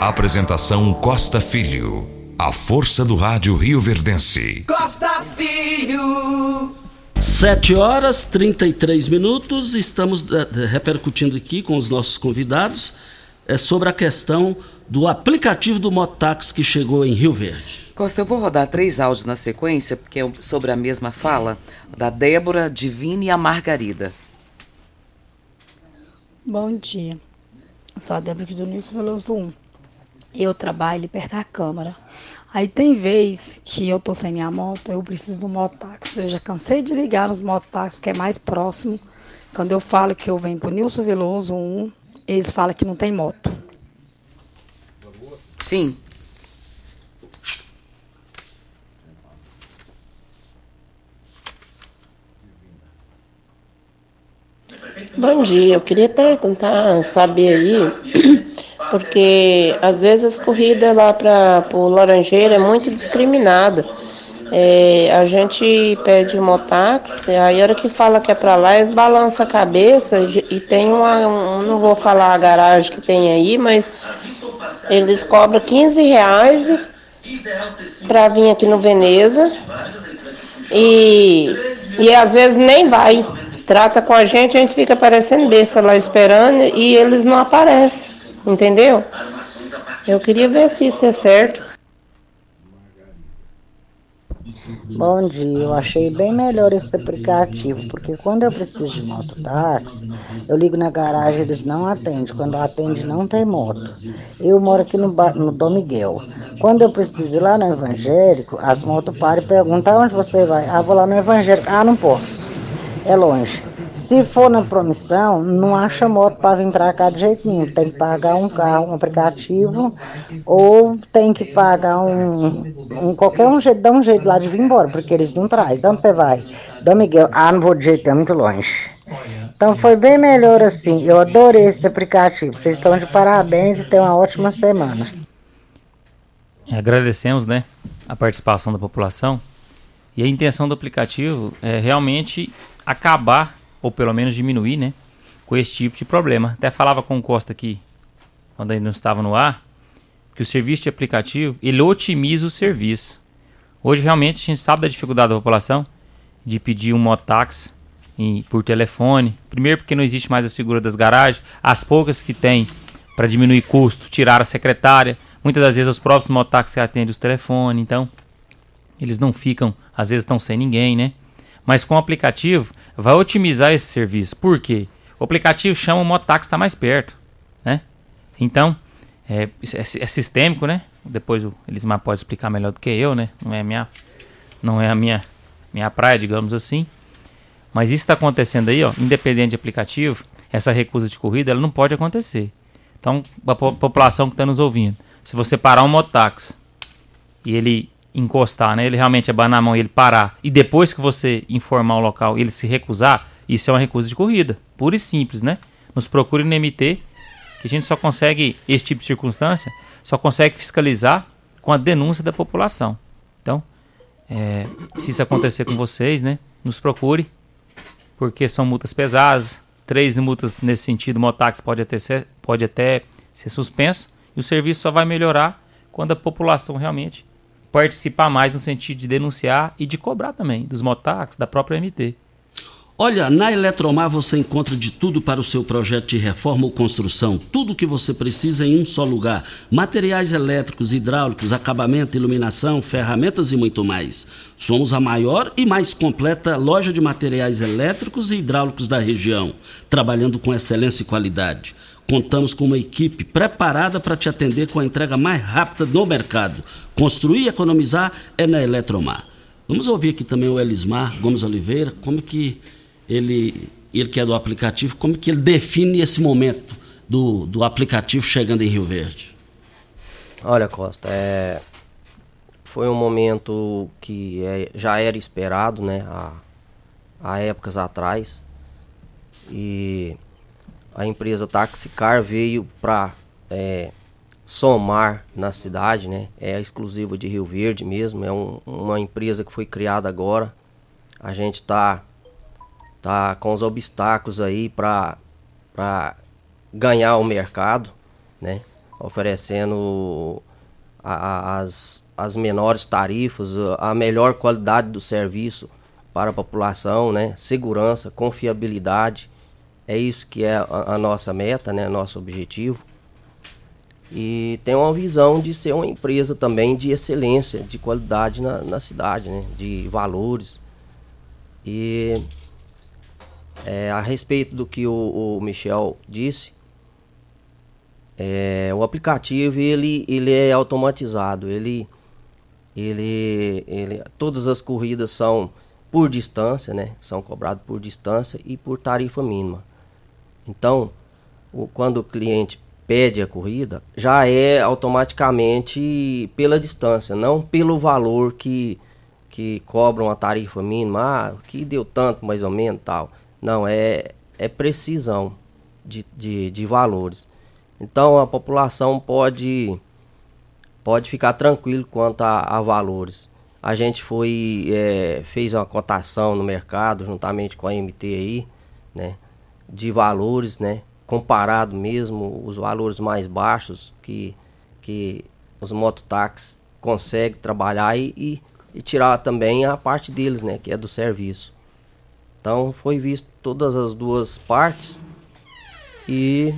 Apresentação 0.00 0.94
Costa 0.94 1.42
Filho. 1.42 2.08
A 2.38 2.50
força 2.52 3.04
do 3.04 3.14
rádio 3.14 3.54
Rio 3.54 3.78
Verdense. 3.82 4.64
Costa 4.66 5.22
Filho. 5.36 6.74
7 7.20 7.74
horas 7.74 8.24
33 8.24 9.08
minutos. 9.08 9.74
Estamos 9.74 10.24
eh, 10.32 10.64
repercutindo 10.64 11.36
aqui 11.36 11.60
com 11.60 11.76
os 11.76 11.90
nossos 11.90 12.16
convidados 12.16 12.94
é, 13.46 13.58
sobre 13.58 13.90
a 13.90 13.92
questão 13.92 14.56
do 14.88 15.06
aplicativo 15.06 15.78
do 15.78 15.90
Motax 15.90 16.50
que 16.50 16.64
chegou 16.64 17.04
em 17.04 17.12
Rio 17.12 17.34
Verde. 17.34 17.92
Costa, 17.94 18.22
eu 18.22 18.24
vou 18.24 18.40
rodar 18.40 18.68
três 18.68 19.00
áudios 19.00 19.26
na 19.26 19.36
sequência, 19.36 19.98
porque 19.98 20.20
é 20.20 20.32
sobre 20.40 20.70
a 20.70 20.76
mesma 20.76 21.10
fala, 21.10 21.58
da 21.94 22.08
Débora, 22.08 22.70
Divine 22.70 23.26
e 23.26 23.30
a 23.30 23.36
Margarida. 23.36 24.14
Bom 26.42 26.74
dia. 26.74 27.20
Eu 27.94 28.00
sou 28.00 28.16
a 28.16 28.20
Débora 28.20 28.44
aqui 28.44 28.54
do 28.54 28.64
Nilson 28.64 28.94
Veloso 28.94 29.34
1. 29.34 29.59
Eu 30.34 30.54
trabalho 30.54 30.98
ali 30.98 31.08
perto 31.08 31.32
da 31.32 31.44
Câmara. 31.44 31.96
Aí 32.52 32.66
tem 32.66 32.94
vez 32.94 33.60
que 33.64 33.88
eu 33.88 34.00
tô 34.00 34.14
sem 34.14 34.32
minha 34.32 34.50
moto, 34.50 34.90
eu 34.90 35.02
preciso 35.02 35.38
do 35.38 35.48
mototáxi. 35.48 36.20
Eu 36.20 36.28
já 36.28 36.40
cansei 36.40 36.82
de 36.82 36.94
ligar 36.94 37.28
nos 37.28 37.40
mototáxis 37.40 38.00
que 38.00 38.10
é 38.10 38.14
mais 38.14 38.38
próximo. 38.38 38.98
Quando 39.54 39.72
eu 39.72 39.80
falo 39.80 40.14
que 40.14 40.30
eu 40.30 40.38
venho 40.38 40.58
pro 40.58 40.70
Nilson 40.70 41.02
Veloso 41.02 41.54
1, 41.54 41.92
eles 42.26 42.50
falam 42.50 42.74
que 42.74 42.84
não 42.84 42.96
tem 42.96 43.12
moto. 43.12 43.50
Sim. 45.62 45.96
Bom 55.16 55.42
dia, 55.42 55.74
eu 55.74 55.80
queria 55.80 56.08
perguntar, 56.08 57.02
saber 57.04 57.54
aí, 57.54 58.49
porque 58.90 59.74
às 59.80 60.02
vezes 60.02 60.24
as 60.24 60.40
corridas 60.40 60.94
lá 60.94 61.12
para 61.12 61.64
o 61.72 61.88
Laranjeira 61.88 62.54
é 62.54 62.58
muito 62.58 62.90
discriminada. 62.90 63.84
É, 64.52 65.12
a 65.14 65.24
gente 65.26 65.96
pede 66.04 66.36
um 66.36 66.42
motáxi, 66.42 67.30
aí 67.30 67.60
a 67.60 67.62
hora 67.62 67.74
que 67.74 67.88
fala 67.88 68.20
que 68.20 68.32
é 68.32 68.34
para 68.34 68.56
lá, 68.56 68.76
eles 68.76 68.90
balançam 68.90 69.46
a 69.46 69.48
cabeça 69.48 70.18
e 70.18 70.58
tem 70.58 70.92
uma, 70.92 71.18
um, 71.18 71.62
não 71.62 71.78
vou 71.78 71.94
falar 71.94 72.34
a 72.34 72.38
garagem 72.38 72.90
que 72.90 73.00
tem 73.00 73.32
aí, 73.32 73.56
mas 73.56 73.88
eles 74.88 75.22
cobram 75.22 75.60
15 75.60 76.02
reais 76.02 76.80
para 78.08 78.26
vir 78.26 78.50
aqui 78.50 78.66
no 78.66 78.76
Veneza 78.76 79.52
e, 80.72 81.54
e 81.96 82.12
às 82.12 82.32
vezes 82.32 82.56
nem 82.56 82.88
vai 82.88 83.24
trata 83.70 84.02
com 84.02 84.12
a 84.12 84.24
gente, 84.24 84.56
a 84.56 84.60
gente 84.60 84.74
fica 84.74 84.96
parecendo 84.96 85.48
besta 85.48 85.80
lá 85.80 85.96
esperando 85.96 86.76
e 86.76 86.96
eles 86.96 87.24
não 87.24 87.38
aparecem, 87.38 88.12
entendeu? 88.46 89.04
Eu 90.06 90.18
queria 90.18 90.48
ver 90.48 90.68
se 90.68 90.86
isso 90.86 91.04
é 91.04 91.12
certo. 91.12 91.70
Bom 94.92 95.28
dia, 95.28 95.64
eu 95.64 95.72
achei 95.72 96.10
bem 96.10 96.32
melhor 96.32 96.72
esse 96.72 96.94
aplicativo, 96.96 97.88
porque 97.88 98.16
quando 98.16 98.42
eu 98.42 98.52
preciso 98.52 98.94
de 98.94 99.02
mototáxi, 99.02 100.08
eu 100.48 100.56
ligo 100.56 100.76
na 100.76 100.90
garagem, 100.90 101.42
eles 101.42 101.64
não 101.64 101.86
atendem. 101.86 102.34
Quando 102.34 102.56
atende, 102.56 103.06
não 103.06 103.26
tem 103.26 103.44
moto. 103.44 103.90
Eu 104.38 104.58
moro 104.60 104.82
aqui 104.82 104.96
no, 104.96 105.08
no 105.08 105.52
Dom 105.52 105.70
Miguel. 105.70 106.22
Quando 106.58 106.82
eu 106.82 106.90
preciso 106.90 107.36
ir 107.36 107.40
lá 107.40 107.56
no 107.56 107.72
evangélico, 107.72 108.58
as 108.60 108.82
motos 108.82 109.16
param 109.16 109.42
e 109.42 109.46
perguntam 109.46 110.02
onde 110.02 110.14
você 110.14 110.44
vai. 110.44 110.66
Ah, 110.66 110.82
vou 110.82 110.94
lá 110.94 111.06
no 111.06 111.16
evangélico. 111.16 111.68
Ah, 111.70 111.84
não 111.84 111.96
posso. 111.96 112.46
É 113.04 113.16
longe. 113.16 113.69
Se 114.00 114.24
for 114.24 114.48
na 114.48 114.62
promissão, 114.62 115.42
não 115.42 115.76
acha 115.76 116.08
moto 116.08 116.38
para 116.38 116.70
para 116.70 116.92
cá 116.94 117.10
de. 117.10 117.36
Tem 117.36 117.90
que 117.90 117.98
pagar 117.98 118.34
um 118.34 118.48
carro, 118.48 118.90
um 118.90 118.94
aplicativo, 118.94 119.94
ou 120.46 120.98
tem 121.12 121.34
que 121.34 121.44
pagar 121.44 121.98
um, 121.98 122.64
um 122.90 123.14
qualquer 123.14 123.46
um 123.46 123.60
jeito, 123.60 123.82
dá 123.82 123.92
um 123.92 124.02
jeito 124.02 124.26
lá 124.26 124.38
de 124.38 124.48
vir 124.48 124.58
embora, 124.58 124.88
porque 124.88 125.12
eles 125.12 125.34
não 125.34 125.46
trazem. 125.46 125.90
Onde 125.90 126.00
você 126.00 126.14
vai? 126.14 126.42
Dom 126.82 126.94
Miguel, 126.94 127.28
ah, 127.30 127.52
não 127.52 127.60
vou 127.60 127.74
de 127.74 127.84
jeito, 127.84 128.08
é 128.08 128.14
muito 128.14 128.32
longe. 128.32 128.90
Então 129.54 129.76
foi 129.76 129.96
bem 129.96 130.16
melhor 130.16 130.62
assim. 130.62 131.04
Eu 131.04 131.20
adorei 131.20 131.66
esse 131.66 131.86
aplicativo. 131.86 132.54
Vocês 132.54 132.76
estão 132.76 132.98
de 132.98 133.06
parabéns 133.06 133.78
e 133.78 133.84
tenham 133.84 134.06
uma 134.06 134.16
ótima 134.16 134.50
semana. 134.50 135.08
Agradecemos, 136.72 137.44
né, 137.44 137.64
a 138.08 138.16
participação 138.16 138.72
da 138.72 138.78
população. 138.78 139.38
E 140.16 140.22
a 140.22 140.26
intenção 140.26 140.66
do 140.66 140.72
aplicativo 140.72 141.52
é 141.60 141.78
realmente 141.78 142.50
acabar, 142.84 143.59
ou 143.82 143.90
pelo 143.90 144.12
menos 144.12 144.34
diminuir, 144.34 144.76
né? 144.76 144.92
Com 145.46 145.56
esse 145.56 145.72
tipo 145.72 145.96
de 145.96 146.04
problema. 146.04 146.52
Até 146.58 146.70
falava 146.70 147.02
com 147.02 147.18
o 147.18 147.22
Costa 147.22 147.52
aqui, 147.52 147.80
quando 148.56 148.70
ainda 148.72 148.84
não 148.84 148.90
estava 148.90 149.22
no 149.22 149.34
ar, 149.34 149.62
que 150.34 150.42
o 150.42 150.46
serviço 150.46 150.84
de 150.84 150.88
aplicativo, 150.88 151.56
ele 151.62 151.80
otimiza 151.80 152.46
o 152.46 152.50
serviço. 152.50 153.20
Hoje, 153.82 154.02
realmente, 154.02 154.36
a 154.36 154.46
gente 154.46 154.60
sabe 154.60 154.82
da 154.82 154.88
dificuldade 154.88 155.30
da 155.30 155.36
população 155.36 155.86
de 156.44 156.58
pedir 156.58 156.92
um 156.92 156.98
mototáxi 156.98 157.70
por 158.48 158.62
telefone. 158.62 159.34
Primeiro 159.48 159.78
porque 159.78 159.94
não 159.94 160.04
existe 160.04 160.30
mais 160.30 160.44
as 160.44 160.52
figuras 160.52 160.82
das 160.82 160.94
garagens. 160.94 161.42
As 161.62 161.82
poucas 161.82 162.20
que 162.20 162.34
tem 162.34 162.66
para 163.16 163.26
diminuir 163.26 163.62
custo, 163.62 164.10
tirar 164.10 164.40
a 164.40 164.44
secretária. 164.44 165.18
Muitas 165.42 165.62
das 165.62 165.76
vezes 165.76 165.90
os 165.90 165.98
próprios 165.98 166.30
mototáxis 166.30 166.76
atendem 166.78 167.10
os 167.10 167.18
telefones, 167.18 167.82
então 167.82 168.08
eles 169.00 169.18
não 169.18 169.32
ficam, 169.32 169.74
às 169.96 170.10
vezes 170.10 170.22
estão 170.22 170.38
sem 170.38 170.56
ninguém, 170.56 170.94
né? 170.94 171.12
Mas 171.64 171.84
com 171.84 171.94
o 171.94 171.98
aplicativo 171.98 172.74
vai 172.96 173.14
otimizar 173.14 173.72
esse 173.72 173.86
serviço. 173.86 174.36
Por 174.36 174.58
quê? 174.60 174.86
O 175.18 175.24
aplicativo 175.24 175.74
chama 175.74 176.00
o 176.00 176.04
mototáxi 176.04 176.46
está 176.46 176.56
mais 176.56 176.74
perto, 176.74 177.16
né? 177.64 177.80
Então, 178.38 178.74
é, 179.28 179.42
é, 179.44 179.80
é 179.80 180.06
sistêmico, 180.06 180.66
né? 180.66 180.82
Depois 181.04 181.44
o 181.44 181.54
Elismar 181.68 181.98
pode 182.00 182.20
explicar 182.20 182.50
melhor 182.50 182.72
do 182.72 182.80
que 182.80 182.90
eu, 182.90 183.14
né? 183.14 183.30
Não 183.44 183.54
é 183.54 183.60
a 183.60 183.64
minha, 183.64 183.88
não 184.62 184.80
é 184.80 184.88
a 184.88 184.94
minha, 184.94 185.20
minha 185.72 185.90
praia, 185.90 186.18
digamos 186.18 186.52
assim. 186.54 186.86
Mas 187.72 187.90
isso 187.90 188.02
está 188.02 188.14
acontecendo 188.14 188.68
aí, 188.70 188.82
ó, 188.82 188.92
independente 188.98 189.50
de 189.50 189.54
aplicativo, 189.54 190.24
essa 190.52 190.72
recusa 190.72 191.08
de 191.08 191.18
corrida, 191.18 191.50
ela 191.52 191.60
não 191.60 191.70
pode 191.70 191.94
acontecer. 191.94 192.50
Então, 192.98 193.22
a 193.46 193.54
po- 193.54 193.74
população 193.74 194.28
que 194.28 194.34
está 194.34 194.44
nos 194.44 194.58
ouvindo, 194.58 194.96
se 195.22 195.36
você 195.36 195.56
parar 195.56 195.82
um 195.84 195.88
mototáxi 195.88 196.54
e 197.44 197.54
ele 197.54 197.88
encostar, 198.14 198.76
né, 198.76 198.86
ele 198.86 198.96
realmente 198.96 199.30
abanar 199.30 199.58
a 199.58 199.62
mão 199.62 199.76
e 199.76 199.80
ele 199.80 199.88
parar, 199.88 200.38
e 200.42 200.50
depois 200.50 200.92
que 200.92 201.00
você 201.00 201.44
informar 201.48 201.96
o 201.96 202.00
local, 202.00 202.38
ele 202.38 202.50
se 202.50 202.66
recusar, 202.66 203.28
isso 203.48 203.70
é 203.70 203.72
uma 203.72 203.78
recusa 203.78 204.08
de 204.08 204.14
corrida, 204.14 204.58
pura 204.76 204.96
e 204.96 205.00
simples, 205.00 205.42
né? 205.42 205.58
Nos 205.94 206.06
procure 206.06 206.44
no 206.44 206.50
MT, 206.50 206.98
que 207.60 207.66
a 207.66 207.68
gente 207.68 207.84
só 207.84 207.96
consegue, 207.96 208.56
esse 208.68 208.84
tipo 208.84 209.00
de 209.00 209.06
circunstância, 209.06 209.72
só 210.02 210.16
consegue 210.16 210.56
fiscalizar 210.56 211.26
com 211.60 211.72
a 211.72 211.76
denúncia 211.76 212.22
da 212.22 212.32
população. 212.32 212.96
Então, 213.42 213.62
é, 214.28 214.66
se 214.98 215.10
isso 215.10 215.22
acontecer 215.22 215.64
com 215.64 215.76
vocês, 215.76 216.22
né, 216.22 216.38
nos 216.64 216.78
procure, 216.78 217.28
porque 218.16 218.46
são 218.48 218.66
multas 218.66 218.92
pesadas. 218.92 219.58
Três 219.86 220.16
multas 220.18 220.58
nesse 220.62 220.84
sentido, 220.84 221.16
o 221.16 221.20
mototáxi 221.20 221.62
pode 221.62 221.82
até 221.82 221.98
ser, 221.98 222.28
pode 222.40 222.64
até 222.64 223.02
ser 223.34 223.50
suspenso. 223.50 224.12
E 224.36 224.40
o 224.40 224.42
serviço 224.42 224.80
só 224.80 224.90
vai 224.90 225.04
melhorar 225.04 225.60
quando 225.90 226.12
a 226.12 226.16
população 226.16 226.76
realmente 226.76 227.24
participar 227.70 228.30
mais 228.30 228.54
no 228.54 228.60
sentido 228.60 228.98
de 228.98 229.08
denunciar 229.08 229.74
e 229.78 229.86
de 229.86 229.96
cobrar 229.96 230.32
também 230.32 230.64
dos 230.64 230.82
mototáxis, 230.82 231.36
da 231.36 231.46
própria 231.46 231.80
MT. 231.80 232.14
Olha, 233.02 233.30
na 233.30 233.50
Eletromar 233.50 234.10
você 234.10 234.36
encontra 234.36 234.76
de 234.76 234.90
tudo 234.90 235.22
para 235.22 235.40
o 235.40 235.42
seu 235.42 235.64
projeto 235.64 236.08
de 236.08 236.18
reforma 236.18 236.64
ou 236.64 236.70
construção. 236.70 237.38
Tudo 237.38 237.72
o 237.72 237.74
que 237.74 237.86
você 237.86 238.12
precisa 238.12 238.66
em 238.66 238.78
um 238.78 238.84
só 238.84 239.04
lugar. 239.04 239.42
Materiais 239.70 240.34
elétricos, 240.34 240.92
hidráulicos, 240.92 241.50
acabamento, 241.50 242.18
iluminação, 242.18 242.82
ferramentas 242.82 243.52
e 243.52 243.56
muito 243.56 243.82
mais. 243.82 244.26
Somos 244.54 244.92
a 244.92 245.00
maior 245.00 245.50
e 245.56 245.64
mais 245.64 245.94
completa 245.94 246.58
loja 246.58 246.92
de 246.92 247.00
materiais 247.00 247.62
elétricos 247.62 248.30
e 248.30 248.36
hidráulicos 248.36 248.86
da 248.86 248.98
região, 248.98 249.54
trabalhando 249.88 250.38
com 250.38 250.52
excelência 250.52 251.02
e 251.02 251.06
qualidade. 251.06 251.74
Contamos 252.10 252.52
com 252.52 252.64
uma 252.64 252.76
equipe 252.76 253.22
preparada 253.22 254.00
para 254.00 254.16
te 254.16 254.28
atender 254.28 254.68
com 254.68 254.80
a 254.80 254.84
entrega 254.84 255.16
mais 255.16 255.40
rápida 255.40 255.86
no 255.86 256.04
mercado. 256.04 256.60
Construir 256.92 257.44
e 257.44 257.48
economizar 257.48 258.10
é 258.36 258.48
na 258.48 258.60
Eletromar. 258.60 259.28
Vamos 259.68 259.86
ouvir 259.86 260.08
aqui 260.08 260.24
também 260.24 260.48
o 260.48 260.58
Elismar 260.58 261.16
Gomes 261.20 261.44
Oliveira, 261.44 261.92
como 262.02 262.20
que 262.20 262.60
ele, 263.08 263.70
ele 263.94 264.08
que 264.08 264.18
é 264.18 264.26
do 264.26 264.34
aplicativo, 264.34 264.96
como 264.96 265.16
que 265.16 265.30
ele 265.30 265.40
define 265.40 266.00
esse 266.00 266.20
momento 266.20 266.74
do, 267.08 267.46
do 267.46 267.62
aplicativo 267.62 268.26
chegando 268.26 268.62
em 268.62 268.66
Rio 268.66 268.84
Verde? 268.84 269.36
Olha, 270.42 270.66
Costa, 270.66 271.08
é, 271.08 271.60
foi 272.64 272.88
um 272.88 272.94
momento 272.94 273.88
que 274.00 274.42
é- 274.44 274.70
já 274.74 274.98
era 274.98 275.16
esperado, 275.16 275.80
né, 275.80 276.04
há, 276.08 276.32
há 277.22 277.38
épocas 277.38 277.76
atrás. 277.76 278.42
E 279.48 280.16
a 280.94 281.06
empresa 281.06 281.46
Taxicar 281.46 282.22
veio 282.22 282.66
para 282.80 283.12
somar 284.44 285.24
na 285.34 285.52
cidade, 285.52 286.08
né? 286.08 286.28
É 286.40 286.60
exclusiva 286.60 287.16
de 287.16 287.28
Rio 287.28 287.44
Verde 287.44 287.84
mesmo, 287.84 288.24
é 288.24 288.32
um- 288.32 288.60
uma 288.66 288.98
empresa 288.98 289.44
que 289.44 289.52
foi 289.52 289.64
criada 289.64 290.08
agora. 290.08 290.52
A 291.18 291.32
gente 291.32 291.62
tá 291.62 292.02
tá 293.02 293.34
com 293.36 293.52
os 293.54 293.62
obstáculos 293.62 294.40
aí 294.40 294.68
para 294.68 295.16
para 295.72 296.16
ganhar 296.74 297.16
o 297.16 297.24
mercado, 297.24 297.90
né? 298.40 298.60
Oferecendo 298.98 300.42
a- 301.02 301.14
a- 301.14 301.58
as, 301.60 302.04
as 302.16 302.36
menores 302.36 302.84
tarifas, 302.84 303.50
a 303.78 303.94
melhor 303.94 304.34
qualidade 304.34 304.88
do 304.90 305.00
serviço 305.00 305.70
para 306.12 306.30
a 306.30 306.32
população, 306.32 307.12
né? 307.12 307.34
Segurança, 307.38 308.10
confiabilidade. 308.10 309.30
É 309.90 309.98
isso 309.98 310.28
que 310.28 310.44
é 310.44 310.54
a, 310.54 310.94
a 310.94 310.98
nossa 310.98 311.32
meta, 311.32 311.72
né? 311.72 311.88
Nosso 311.88 312.16
objetivo. 312.16 312.78
E 314.12 314.60
tem 314.62 314.76
uma 314.76 314.92
visão 314.92 315.40
de 315.40 315.52
ser 315.52 315.74
uma 315.74 315.84
empresa 315.84 316.32
também 316.32 316.76
de 316.76 316.92
excelência, 316.92 317.58
de 317.58 317.76
qualidade 317.76 318.40
na, 318.40 318.58
na 318.62 318.78
cidade, 318.78 319.28
né? 319.28 319.44
De 319.58 319.88
valores. 319.88 320.60
E 321.66 322.14
é, 323.66 323.90
a 323.90 324.00
respeito 324.00 324.54
do 324.54 324.64
que 324.64 324.86
o, 324.86 324.92
o 325.38 325.40
Michel 325.40 325.96
disse, 326.08 326.52
é, 328.16 328.70
o 328.72 328.84
aplicativo 328.84 329.58
ele, 329.58 330.04
ele 330.06 330.30
é 330.30 330.52
automatizado, 330.52 331.50
ele, 331.50 331.88
ele, 332.76 333.64
ele, 333.66 334.04
todas 334.16 334.46
as 334.46 334.60
corridas 334.60 335.10
são 335.10 335.50
por 335.90 336.08
distância, 336.08 336.72
né? 336.72 336.92
São 337.00 337.20
cobradas 337.20 337.64
por 337.66 337.80
distância 337.80 338.38
e 338.44 338.56
por 338.56 338.78
tarifa 338.78 339.20
mínima. 339.20 339.68
Então, 340.50 340.90
o, 341.52 341.68
quando 341.68 341.98
o 341.98 342.04
cliente 342.04 342.60
pede 342.86 343.22
a 343.22 343.26
corrida, 343.26 343.82
já 343.96 344.26
é 344.26 344.60
automaticamente 344.60 346.28
pela 346.34 346.58
distância, 346.58 347.14
não 347.14 347.40
pelo 347.40 347.78
valor 347.78 348.32
que, 348.32 348.80
que 349.28 349.62
cobram 349.64 350.10
a 350.10 350.16
tarifa 350.16 350.60
mínima, 350.60 351.00
ah, 351.00 351.34
que 351.46 351.64
deu 351.64 351.84
tanto 351.84 352.24
mais 352.24 352.42
ou 352.42 352.50
menos 352.50 352.80
tal. 352.84 353.12
Não, 353.40 353.66
é, 353.66 354.10
é 354.36 354.48
precisão 354.48 355.34
de, 355.84 356.04
de, 356.16 356.50
de 356.50 356.66
valores. 356.66 357.28
Então 357.80 358.18
a 358.18 358.26
população 358.26 358.98
pode, 358.98 359.80
pode 360.82 361.08
ficar 361.08 361.34
tranquilo 361.34 361.86
quanto 361.86 362.22
a, 362.22 362.40
a 362.40 362.60
valores. 362.60 363.30
A 363.62 363.74
gente 363.74 364.02
foi, 364.02 364.68
é, 364.72 365.22
fez 365.24 365.54
uma 365.54 365.64
cotação 365.64 366.34
no 366.34 366.42
mercado 366.42 367.04
juntamente 367.04 367.56
com 367.56 367.68
a 367.68 367.72
MT 367.72 368.06
aí, 368.06 368.48
né? 368.94 369.14
De 369.72 369.90
valores, 369.92 370.58
né? 370.58 370.82
Comparado 371.06 371.76
mesmo 371.76 372.42
os 372.44 372.56
valores 372.56 372.98
mais 372.98 373.26
baixos 373.26 373.94
que, 374.02 374.34
que 374.80 375.24
os 375.60 375.70
mototáxis 375.70 376.60
conseguem 376.80 377.38
trabalhar 377.40 377.96
e, 377.96 378.12
e, 378.16 378.42
e 378.74 378.82
tirar 378.82 379.18
também 379.18 379.64
a 379.64 379.76
parte 379.76 380.10
deles, 380.10 380.42
né? 380.42 380.58
Que 380.58 380.72
é 380.72 380.76
do 380.76 380.88
serviço. 380.88 381.52
Então 382.40 382.72
foi 382.72 382.98
visto 382.98 383.28
todas 383.42 383.76
as 383.76 383.94
duas 383.94 384.38
partes 384.38 384.98
e, 386.08 386.54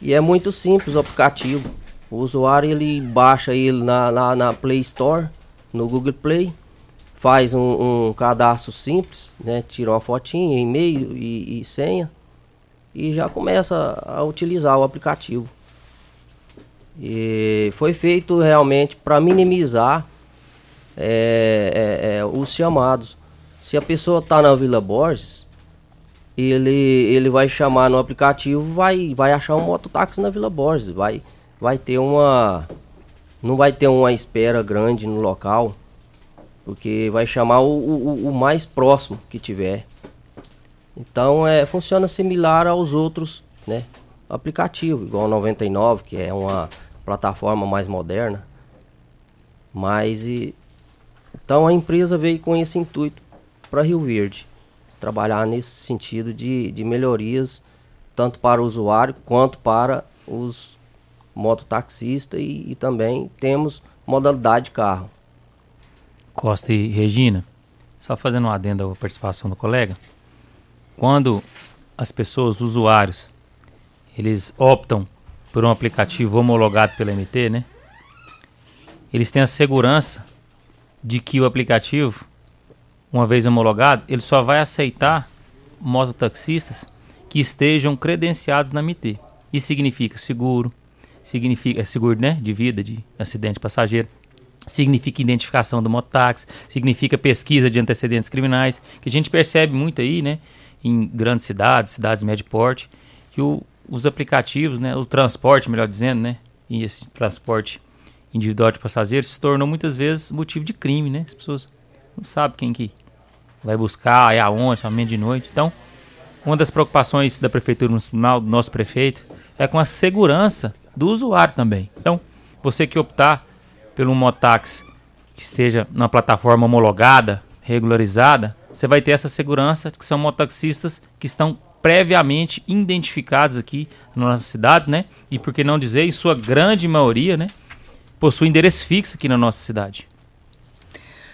e 0.00 0.12
é 0.12 0.20
muito 0.20 0.50
simples 0.50 0.96
o 0.96 0.98
aplicativo. 0.98 1.70
O 2.10 2.16
usuário 2.16 2.70
ele 2.70 3.00
baixa 3.00 3.54
ele 3.54 3.82
na, 3.84 4.10
na, 4.10 4.34
na 4.34 4.52
Play 4.52 4.80
Store, 4.80 5.28
no 5.72 5.88
Google 5.88 6.12
Play, 6.12 6.52
faz 7.14 7.54
um, 7.54 8.08
um 8.08 8.12
cadastro 8.12 8.72
simples, 8.72 9.32
né? 9.38 9.62
Tira 9.66 9.90
uma 9.92 10.00
fotinha, 10.00 10.58
e-mail 10.58 11.16
e, 11.16 11.60
e 11.60 11.64
senha 11.64 12.10
e 12.94 13.12
já 13.12 13.28
começa 13.28 14.02
a 14.06 14.22
utilizar 14.22 14.78
o 14.78 14.82
aplicativo. 14.82 15.48
E 17.00 17.72
foi 17.74 17.94
feito 17.94 18.38
realmente 18.38 18.96
para 18.96 19.20
minimizar 19.20 20.06
é, 20.96 21.72
é, 21.74 22.16
é, 22.18 22.24
os 22.24 22.52
chamados. 22.52 23.16
Se 23.60 23.76
a 23.76 23.82
pessoa 23.82 24.18
está 24.18 24.42
na 24.42 24.54
Vila 24.54 24.80
Borges, 24.80 25.46
ele, 26.36 26.70
ele 26.70 27.30
vai 27.30 27.48
chamar 27.48 27.88
no 27.88 27.98
aplicativo, 27.98 28.62
vai, 28.74 29.14
vai 29.14 29.32
achar 29.32 29.56
um 29.56 29.60
mototáxi 29.60 30.20
na 30.20 30.30
Vila 30.30 30.50
Borges, 30.50 30.90
vai, 30.90 31.22
vai 31.60 31.78
ter 31.78 31.98
uma. 31.98 32.68
Não 33.42 33.56
vai 33.56 33.72
ter 33.72 33.88
uma 33.88 34.12
espera 34.12 34.62
grande 34.62 35.06
no 35.06 35.20
local, 35.20 35.74
porque 36.64 37.08
vai 37.12 37.26
chamar 37.26 37.60
o, 37.60 37.70
o, 37.70 38.28
o 38.28 38.34
mais 38.34 38.64
próximo 38.64 39.18
que 39.28 39.38
tiver. 39.38 39.86
Então 40.96 41.46
é, 41.46 41.64
funciona 41.64 42.06
similar 42.06 42.66
aos 42.66 42.92
outros 42.92 43.42
né, 43.66 43.84
aplicativos, 44.28 45.06
igual 45.06 45.24
o 45.24 45.28
99, 45.28 46.04
que 46.04 46.16
é 46.16 46.32
uma 46.32 46.68
plataforma 47.04 47.66
mais 47.66 47.88
moderna. 47.88 48.46
Mas 49.72 50.24
e, 50.24 50.54
Então 51.44 51.66
a 51.66 51.72
empresa 51.72 52.18
veio 52.18 52.38
com 52.38 52.54
esse 52.54 52.78
intuito 52.78 53.22
para 53.70 53.82
Rio 53.82 54.00
Verde, 54.00 54.46
trabalhar 55.00 55.46
nesse 55.46 55.70
sentido 55.70 56.32
de, 56.32 56.70
de 56.72 56.84
melhorias 56.84 57.62
tanto 58.14 58.38
para 58.38 58.62
o 58.62 58.64
usuário 58.64 59.14
quanto 59.24 59.58
para 59.58 60.04
os 60.26 60.78
mototaxistas 61.34 62.40
e, 62.40 62.64
e 62.68 62.74
também 62.74 63.30
temos 63.40 63.82
modalidade 64.06 64.66
de 64.66 64.70
carro. 64.72 65.10
Costa 66.34 66.72
e 66.72 66.88
Regina, 66.88 67.44
só 68.00 68.16
fazendo 68.16 68.46
um 68.46 68.50
adendo 68.50 68.90
à 68.90 68.96
participação 68.96 69.48
do 69.48 69.56
colega, 69.56 69.96
quando 71.02 71.42
as 71.98 72.12
pessoas, 72.12 72.60
os 72.60 72.60
usuários, 72.60 73.28
eles 74.16 74.54
optam 74.56 75.04
por 75.52 75.64
um 75.64 75.68
aplicativo 75.68 76.38
homologado 76.38 76.92
pela 76.96 77.10
MT, 77.10 77.50
né? 77.50 77.64
Eles 79.12 79.28
têm 79.28 79.42
a 79.42 79.48
segurança 79.48 80.24
de 81.02 81.18
que 81.18 81.40
o 81.40 81.44
aplicativo, 81.44 82.24
uma 83.12 83.26
vez 83.26 83.46
homologado, 83.46 84.04
ele 84.06 84.20
só 84.20 84.44
vai 84.44 84.60
aceitar 84.60 85.28
mototaxistas 85.80 86.88
que 87.28 87.40
estejam 87.40 87.96
credenciados 87.96 88.70
na 88.70 88.80
MT. 88.80 89.18
Isso 89.52 89.66
significa 89.66 90.18
seguro, 90.18 90.72
significa 91.20 91.80
é 91.80 91.84
seguro, 91.84 92.20
né, 92.20 92.38
de 92.40 92.52
vida, 92.52 92.80
de 92.80 93.04
acidente 93.18 93.58
passageiro, 93.58 94.06
significa 94.68 95.20
identificação 95.20 95.82
do 95.82 95.90
mototáxi, 95.90 96.46
significa 96.68 97.18
pesquisa 97.18 97.68
de 97.68 97.80
antecedentes 97.80 98.28
criminais, 98.28 98.80
que 99.00 99.08
a 99.08 99.12
gente 99.12 99.28
percebe 99.28 99.74
muito 99.74 100.00
aí, 100.00 100.22
né, 100.22 100.38
em 100.82 101.06
grandes 101.06 101.46
cidades, 101.46 101.92
cidades 101.92 102.24
médio 102.24 102.44
porte, 102.44 102.90
que 103.30 103.40
o, 103.40 103.62
os 103.88 104.04
aplicativos, 104.06 104.78
né, 104.78 104.96
o 104.96 105.04
transporte, 105.04 105.70
melhor 105.70 105.88
dizendo, 105.88 106.22
né, 106.22 106.38
e 106.68 106.82
esse 106.82 107.08
transporte 107.08 107.80
individual 108.32 108.70
de 108.70 108.78
passageiros 108.78 109.30
se 109.30 109.40
tornou 109.40 109.68
muitas 109.68 109.96
vezes 109.96 110.30
motivo 110.30 110.64
de 110.64 110.72
crime, 110.72 111.10
né? 111.10 111.24
As 111.26 111.34
pessoas 111.34 111.68
não 112.16 112.24
sabem 112.24 112.56
quem 112.56 112.72
que 112.72 112.90
vai 113.62 113.76
buscar, 113.76 114.34
é 114.34 114.40
aonde, 114.40 114.80
somente 114.80 115.10
de 115.10 115.18
noite. 115.18 115.48
Então, 115.52 115.70
uma 116.44 116.56
das 116.56 116.70
preocupações 116.70 117.38
da 117.38 117.48
prefeitura 117.48 117.90
municipal, 117.90 118.40
do 118.40 118.46
nosso 118.46 118.70
prefeito, 118.70 119.22
é 119.58 119.66
com 119.66 119.78
a 119.78 119.84
segurança 119.84 120.74
do 120.96 121.08
usuário 121.08 121.54
também. 121.54 121.90
Então, 122.00 122.18
você 122.62 122.86
que 122.86 122.98
optar 122.98 123.46
pelo 123.94 124.14
mototáxi 124.14 124.84
que 125.36 125.42
esteja 125.42 125.86
numa 125.92 126.08
plataforma 126.08 126.66
homologada, 126.66 127.42
regularizada, 127.60 128.56
você 128.72 128.86
vai 128.86 129.02
ter 129.02 129.10
essa 129.12 129.28
segurança 129.28 129.90
que 129.90 130.04
são 130.04 130.18
mototaxistas 130.18 131.02
que 131.18 131.26
estão 131.26 131.58
previamente 131.82 132.62
identificados 132.66 133.56
aqui 133.56 133.88
na 134.14 134.28
nossa 134.28 134.44
cidade, 134.44 134.90
né? 134.90 135.04
E 135.30 135.38
por 135.38 135.52
que 135.52 135.64
não 135.64 135.78
dizer, 135.78 136.04
em 136.04 136.12
sua 136.12 136.34
grande 136.34 136.86
maioria, 136.86 137.36
né? 137.36 137.48
Possui 138.18 138.48
endereço 138.48 138.86
fixo 138.86 139.16
aqui 139.16 139.28
na 139.28 139.36
nossa 139.36 139.62
cidade. 139.62 140.08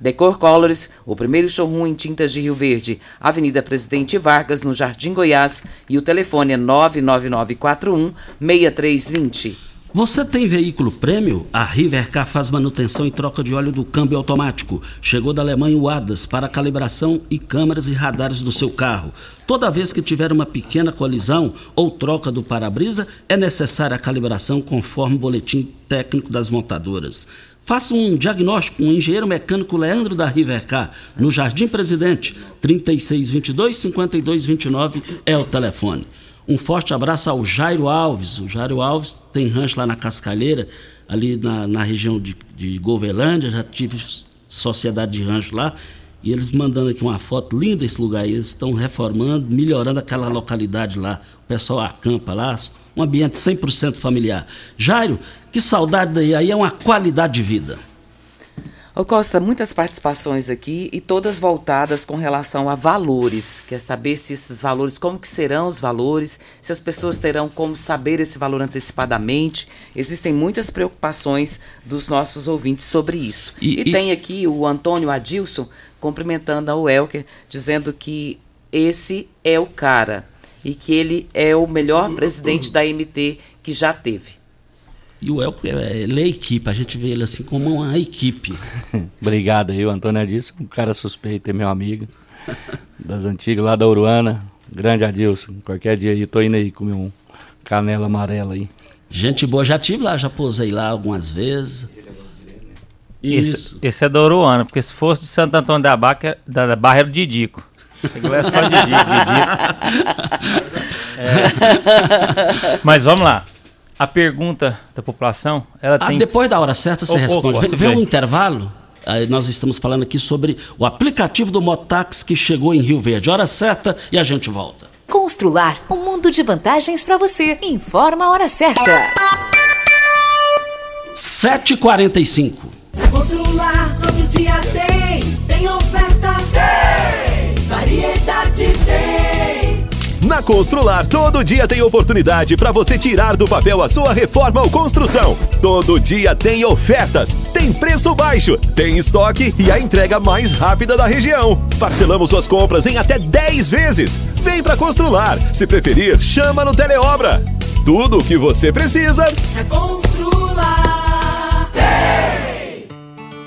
Decor 0.00 0.38
Colors, 0.38 0.90
o 1.04 1.16
primeiro 1.16 1.48
showroom 1.48 1.86
em 1.86 1.94
tintas 1.94 2.32
de 2.32 2.40
Rio 2.40 2.54
Verde, 2.54 3.00
Avenida 3.20 3.62
Presidente 3.62 4.18
Vargas, 4.18 4.62
no 4.62 4.74
Jardim 4.74 5.12
Goiás, 5.12 5.64
e 5.88 5.96
o 5.96 6.02
telefone 6.02 6.52
é 6.52 6.56
99941 6.56 8.12
6320. 8.40 9.66
Você 9.96 10.26
tem 10.26 10.46
veículo 10.46 10.92
prêmio? 10.92 11.46
A 11.50 11.64
Rivercar 11.64 12.26
faz 12.26 12.50
manutenção 12.50 13.06
e 13.06 13.10
troca 13.10 13.42
de 13.42 13.54
óleo 13.54 13.72
do 13.72 13.82
câmbio 13.82 14.18
automático. 14.18 14.82
Chegou 15.00 15.32
da 15.32 15.40
Alemanha 15.40 15.74
o 15.78 15.88
ADAS 15.88 16.26
para 16.26 16.50
calibração 16.50 17.22
e 17.30 17.38
câmeras 17.38 17.88
e 17.88 17.94
radares 17.94 18.42
do 18.42 18.52
seu 18.52 18.68
carro. 18.68 19.10
Toda 19.46 19.70
vez 19.70 19.94
que 19.94 20.02
tiver 20.02 20.32
uma 20.32 20.44
pequena 20.44 20.92
colisão 20.92 21.50
ou 21.74 21.90
troca 21.90 22.30
do 22.30 22.42
para-brisa, 22.42 23.08
é 23.26 23.38
necessária 23.38 23.96
a 23.96 23.98
calibração 23.98 24.60
conforme 24.60 25.16
o 25.16 25.18
boletim 25.18 25.72
técnico 25.88 26.30
das 26.30 26.50
montadoras. 26.50 27.26
Faça 27.66 27.92
um 27.92 28.16
diagnóstico 28.16 28.78
com 28.78 28.84
o 28.84 28.92
engenheiro 28.92 29.26
mecânico 29.26 29.76
Leandro 29.76 30.14
da 30.14 30.24
Rivercar, 30.24 30.92
no 31.16 31.32
Jardim 31.32 31.66
Presidente, 31.66 32.36
3622-5229 32.62 35.02
é 35.26 35.36
o 35.36 35.44
telefone. 35.44 36.06
Um 36.46 36.56
forte 36.56 36.94
abraço 36.94 37.28
ao 37.28 37.44
Jairo 37.44 37.88
Alves. 37.88 38.38
O 38.38 38.46
Jairo 38.46 38.80
Alves 38.80 39.18
tem 39.32 39.48
rancho 39.48 39.80
lá 39.80 39.86
na 39.86 39.96
Cascalheira, 39.96 40.68
ali 41.08 41.36
na, 41.36 41.66
na 41.66 41.82
região 41.82 42.20
de, 42.20 42.36
de 42.56 42.78
Govelândia. 42.78 43.50
Já 43.50 43.64
tive 43.64 44.00
sociedade 44.48 45.18
de 45.18 45.24
rancho 45.24 45.56
lá. 45.56 45.72
E 46.22 46.32
eles 46.32 46.50
mandando 46.50 46.90
aqui 46.90 47.02
uma 47.02 47.18
foto 47.18 47.58
linda 47.58 47.84
esse 47.84 48.00
lugar 48.00 48.24
aí. 48.24 48.32
Eles 48.32 48.46
estão 48.46 48.72
reformando, 48.72 49.46
melhorando 49.48 49.98
aquela 49.98 50.28
localidade 50.28 50.98
lá. 50.98 51.20
O 51.44 51.46
pessoal 51.46 51.80
acampa 51.80 52.32
lá, 52.32 52.56
um 52.96 53.02
ambiente 53.02 53.34
100% 53.36 53.94
familiar. 53.94 54.46
Jairo, 54.76 55.18
que 55.52 55.60
saudade 55.60 56.14
daí. 56.14 56.34
Aí 56.34 56.50
é 56.50 56.56
uma 56.56 56.70
qualidade 56.70 57.34
de 57.34 57.42
vida. 57.42 57.78
Ô 58.98 59.04
Costa, 59.04 59.38
muitas 59.38 59.74
participações 59.74 60.48
aqui 60.48 60.88
e 60.90 61.02
todas 61.02 61.38
voltadas 61.38 62.02
com 62.02 62.16
relação 62.16 62.70
a 62.70 62.74
valores. 62.74 63.62
Quer 63.68 63.78
saber 63.78 64.16
se 64.16 64.32
esses 64.32 64.58
valores, 64.58 64.96
como 64.96 65.18
que 65.18 65.28
serão 65.28 65.66
os 65.66 65.78
valores, 65.78 66.40
se 66.62 66.72
as 66.72 66.80
pessoas 66.80 67.18
terão 67.18 67.46
como 67.46 67.76
saber 67.76 68.20
esse 68.20 68.38
valor 68.38 68.62
antecipadamente. 68.62 69.68
Existem 69.94 70.32
muitas 70.32 70.70
preocupações 70.70 71.60
dos 71.84 72.08
nossos 72.08 72.48
ouvintes 72.48 72.86
sobre 72.86 73.18
isso. 73.18 73.54
E, 73.60 73.80
e, 73.82 73.88
e... 73.90 73.92
tem 73.92 74.12
aqui 74.12 74.46
o 74.46 74.66
Antônio 74.66 75.10
Adilson 75.10 75.68
cumprimentando 76.00 76.70
a 76.70 76.76
Welker, 76.76 77.24
dizendo 77.48 77.92
que 77.92 78.38
esse 78.70 79.28
é 79.42 79.58
o 79.58 79.66
cara 79.66 80.26
e 80.64 80.74
que 80.74 80.92
ele 80.92 81.26
é 81.32 81.54
o 81.54 81.66
melhor 81.66 82.10
presidente 82.14 82.72
da 82.72 82.84
MT 82.84 83.38
que 83.62 83.72
já 83.72 83.92
teve. 83.92 84.36
E 85.20 85.30
o 85.30 85.42
Elco, 85.42 85.66
é, 85.66 85.96
ele 85.96 86.22
é 86.22 86.26
equipe, 86.26 86.68
a 86.68 86.72
gente 86.72 86.98
vê 86.98 87.08
ele 87.08 87.24
assim 87.24 87.42
como 87.42 87.74
uma 87.74 87.98
equipe. 87.98 88.54
Obrigado 89.20 89.70
aí, 89.70 89.84
o 89.84 89.90
Antônio 89.90 90.20
Adilson, 90.20 90.54
um 90.60 90.66
cara 90.66 90.92
suspeito, 90.92 91.48
é 91.48 91.52
meu 91.52 91.68
amigo, 91.68 92.06
das 92.98 93.24
antigas, 93.24 93.64
lá 93.64 93.76
da 93.76 93.86
Uruana. 93.86 94.40
Grande 94.70 95.04
Adilson, 95.04 95.54
qualquer 95.64 95.96
dia 95.96 96.10
aí, 96.10 96.26
tô 96.26 96.42
indo 96.42 96.56
aí 96.56 96.70
comer 96.70 96.94
um 96.94 97.10
canela 97.64 98.06
amarela 98.06 98.54
aí. 98.54 98.68
Gente 99.08 99.46
boa, 99.46 99.64
já 99.64 99.78
tive 99.78 100.02
lá, 100.02 100.16
já 100.16 100.28
posei 100.28 100.70
lá 100.70 100.88
algumas 100.88 101.30
vezes. 101.30 101.88
Isso. 103.22 103.76
Esse, 103.76 103.78
esse 103.82 104.04
é 104.04 104.08
da 104.08 104.22
Uruana, 104.22 104.64
porque 104.64 104.80
se 104.82 104.92
fosse 104.92 105.22
de 105.22 105.28
Santo 105.28 105.54
Antônio 105.54 105.82
da 105.82 105.96
Barra, 105.96 106.36
da, 106.46 106.66
da 106.66 106.76
Barra 106.76 106.98
era 106.98 107.08
o 107.08 107.10
Didico. 107.10 107.62
é 108.02 108.42
só 108.42 108.62
Didico, 108.62 109.04
Didico. 109.12 109.56
É. 111.18 112.80
Mas 112.82 113.04
vamos 113.04 113.22
lá 113.22 113.44
a 113.98 114.06
pergunta 114.06 114.78
da 114.94 115.02
população, 115.02 115.66
ela 115.80 115.96
ah, 115.96 116.06
tem... 116.06 116.18
Depois 116.18 116.48
da 116.50 116.60
hora 116.60 116.74
certa 116.74 117.06
você 117.06 117.14
oh, 117.14 117.16
responde. 117.16 117.58
Oh, 117.72 117.76
Vem 117.76 117.96
um 117.96 118.00
intervalo, 118.00 118.70
aí 119.06 119.26
nós 119.26 119.48
estamos 119.48 119.78
falando 119.78 120.02
aqui 120.02 120.18
sobre 120.18 120.56
o 120.78 120.84
aplicativo 120.84 121.50
do 121.50 121.62
Motax 121.62 122.22
que 122.22 122.36
chegou 122.36 122.74
em 122.74 122.80
Rio 122.80 123.00
Verde. 123.00 123.30
Hora 123.30 123.46
certa 123.46 123.96
e 124.12 124.18
a 124.18 124.22
gente 124.22 124.50
volta. 124.50 124.86
Constrular 125.08 125.78
um 125.88 125.96
mundo 125.96 126.30
de 126.30 126.42
vantagens 126.42 127.04
para 127.04 127.16
você. 127.16 127.58
Informa 127.62 128.26
a 128.26 128.30
hora 128.30 128.48
certa. 128.48 128.82
7h45. 131.14 132.75
Constrular 133.10 133.96
todo 134.00 134.28
dia 134.28 134.60
tem, 134.72 135.20
tem 135.46 135.68
oferta, 135.68 136.36
tem, 136.52 137.64
variedade 137.66 138.72
tem. 138.84 139.86
Na 140.26 140.42
Constrular, 140.42 141.06
todo 141.06 141.44
dia 141.44 141.68
tem 141.68 141.80
oportunidade 141.82 142.56
para 142.56 142.72
você 142.72 142.98
tirar 142.98 143.36
do 143.36 143.46
papel 143.46 143.80
a 143.80 143.88
sua 143.88 144.12
reforma 144.12 144.60
ou 144.60 144.68
construção. 144.68 145.36
Todo 145.62 146.00
dia 146.00 146.34
tem 146.34 146.64
ofertas, 146.64 147.32
tem 147.52 147.72
preço 147.72 148.12
baixo, 148.12 148.58
tem 148.74 148.98
estoque 148.98 149.54
e 149.56 149.70
a 149.70 149.78
entrega 149.78 150.18
mais 150.18 150.50
rápida 150.50 150.96
da 150.96 151.06
região. 151.06 151.56
Parcelamos 151.78 152.30
suas 152.30 152.46
compras 152.46 152.86
em 152.86 152.96
até 152.96 153.20
10 153.20 153.70
vezes. 153.70 154.18
Vem 154.42 154.64
para 154.64 154.76
Constrular. 154.76 155.38
Se 155.54 155.64
preferir, 155.64 156.20
chama 156.20 156.64
no 156.64 156.74
Teleobra. 156.74 157.40
Tudo 157.84 158.18
o 158.18 158.24
que 158.24 158.36
você 158.36 158.72
precisa 158.72 159.24
é 159.56 159.62
Constrular. 159.64 160.85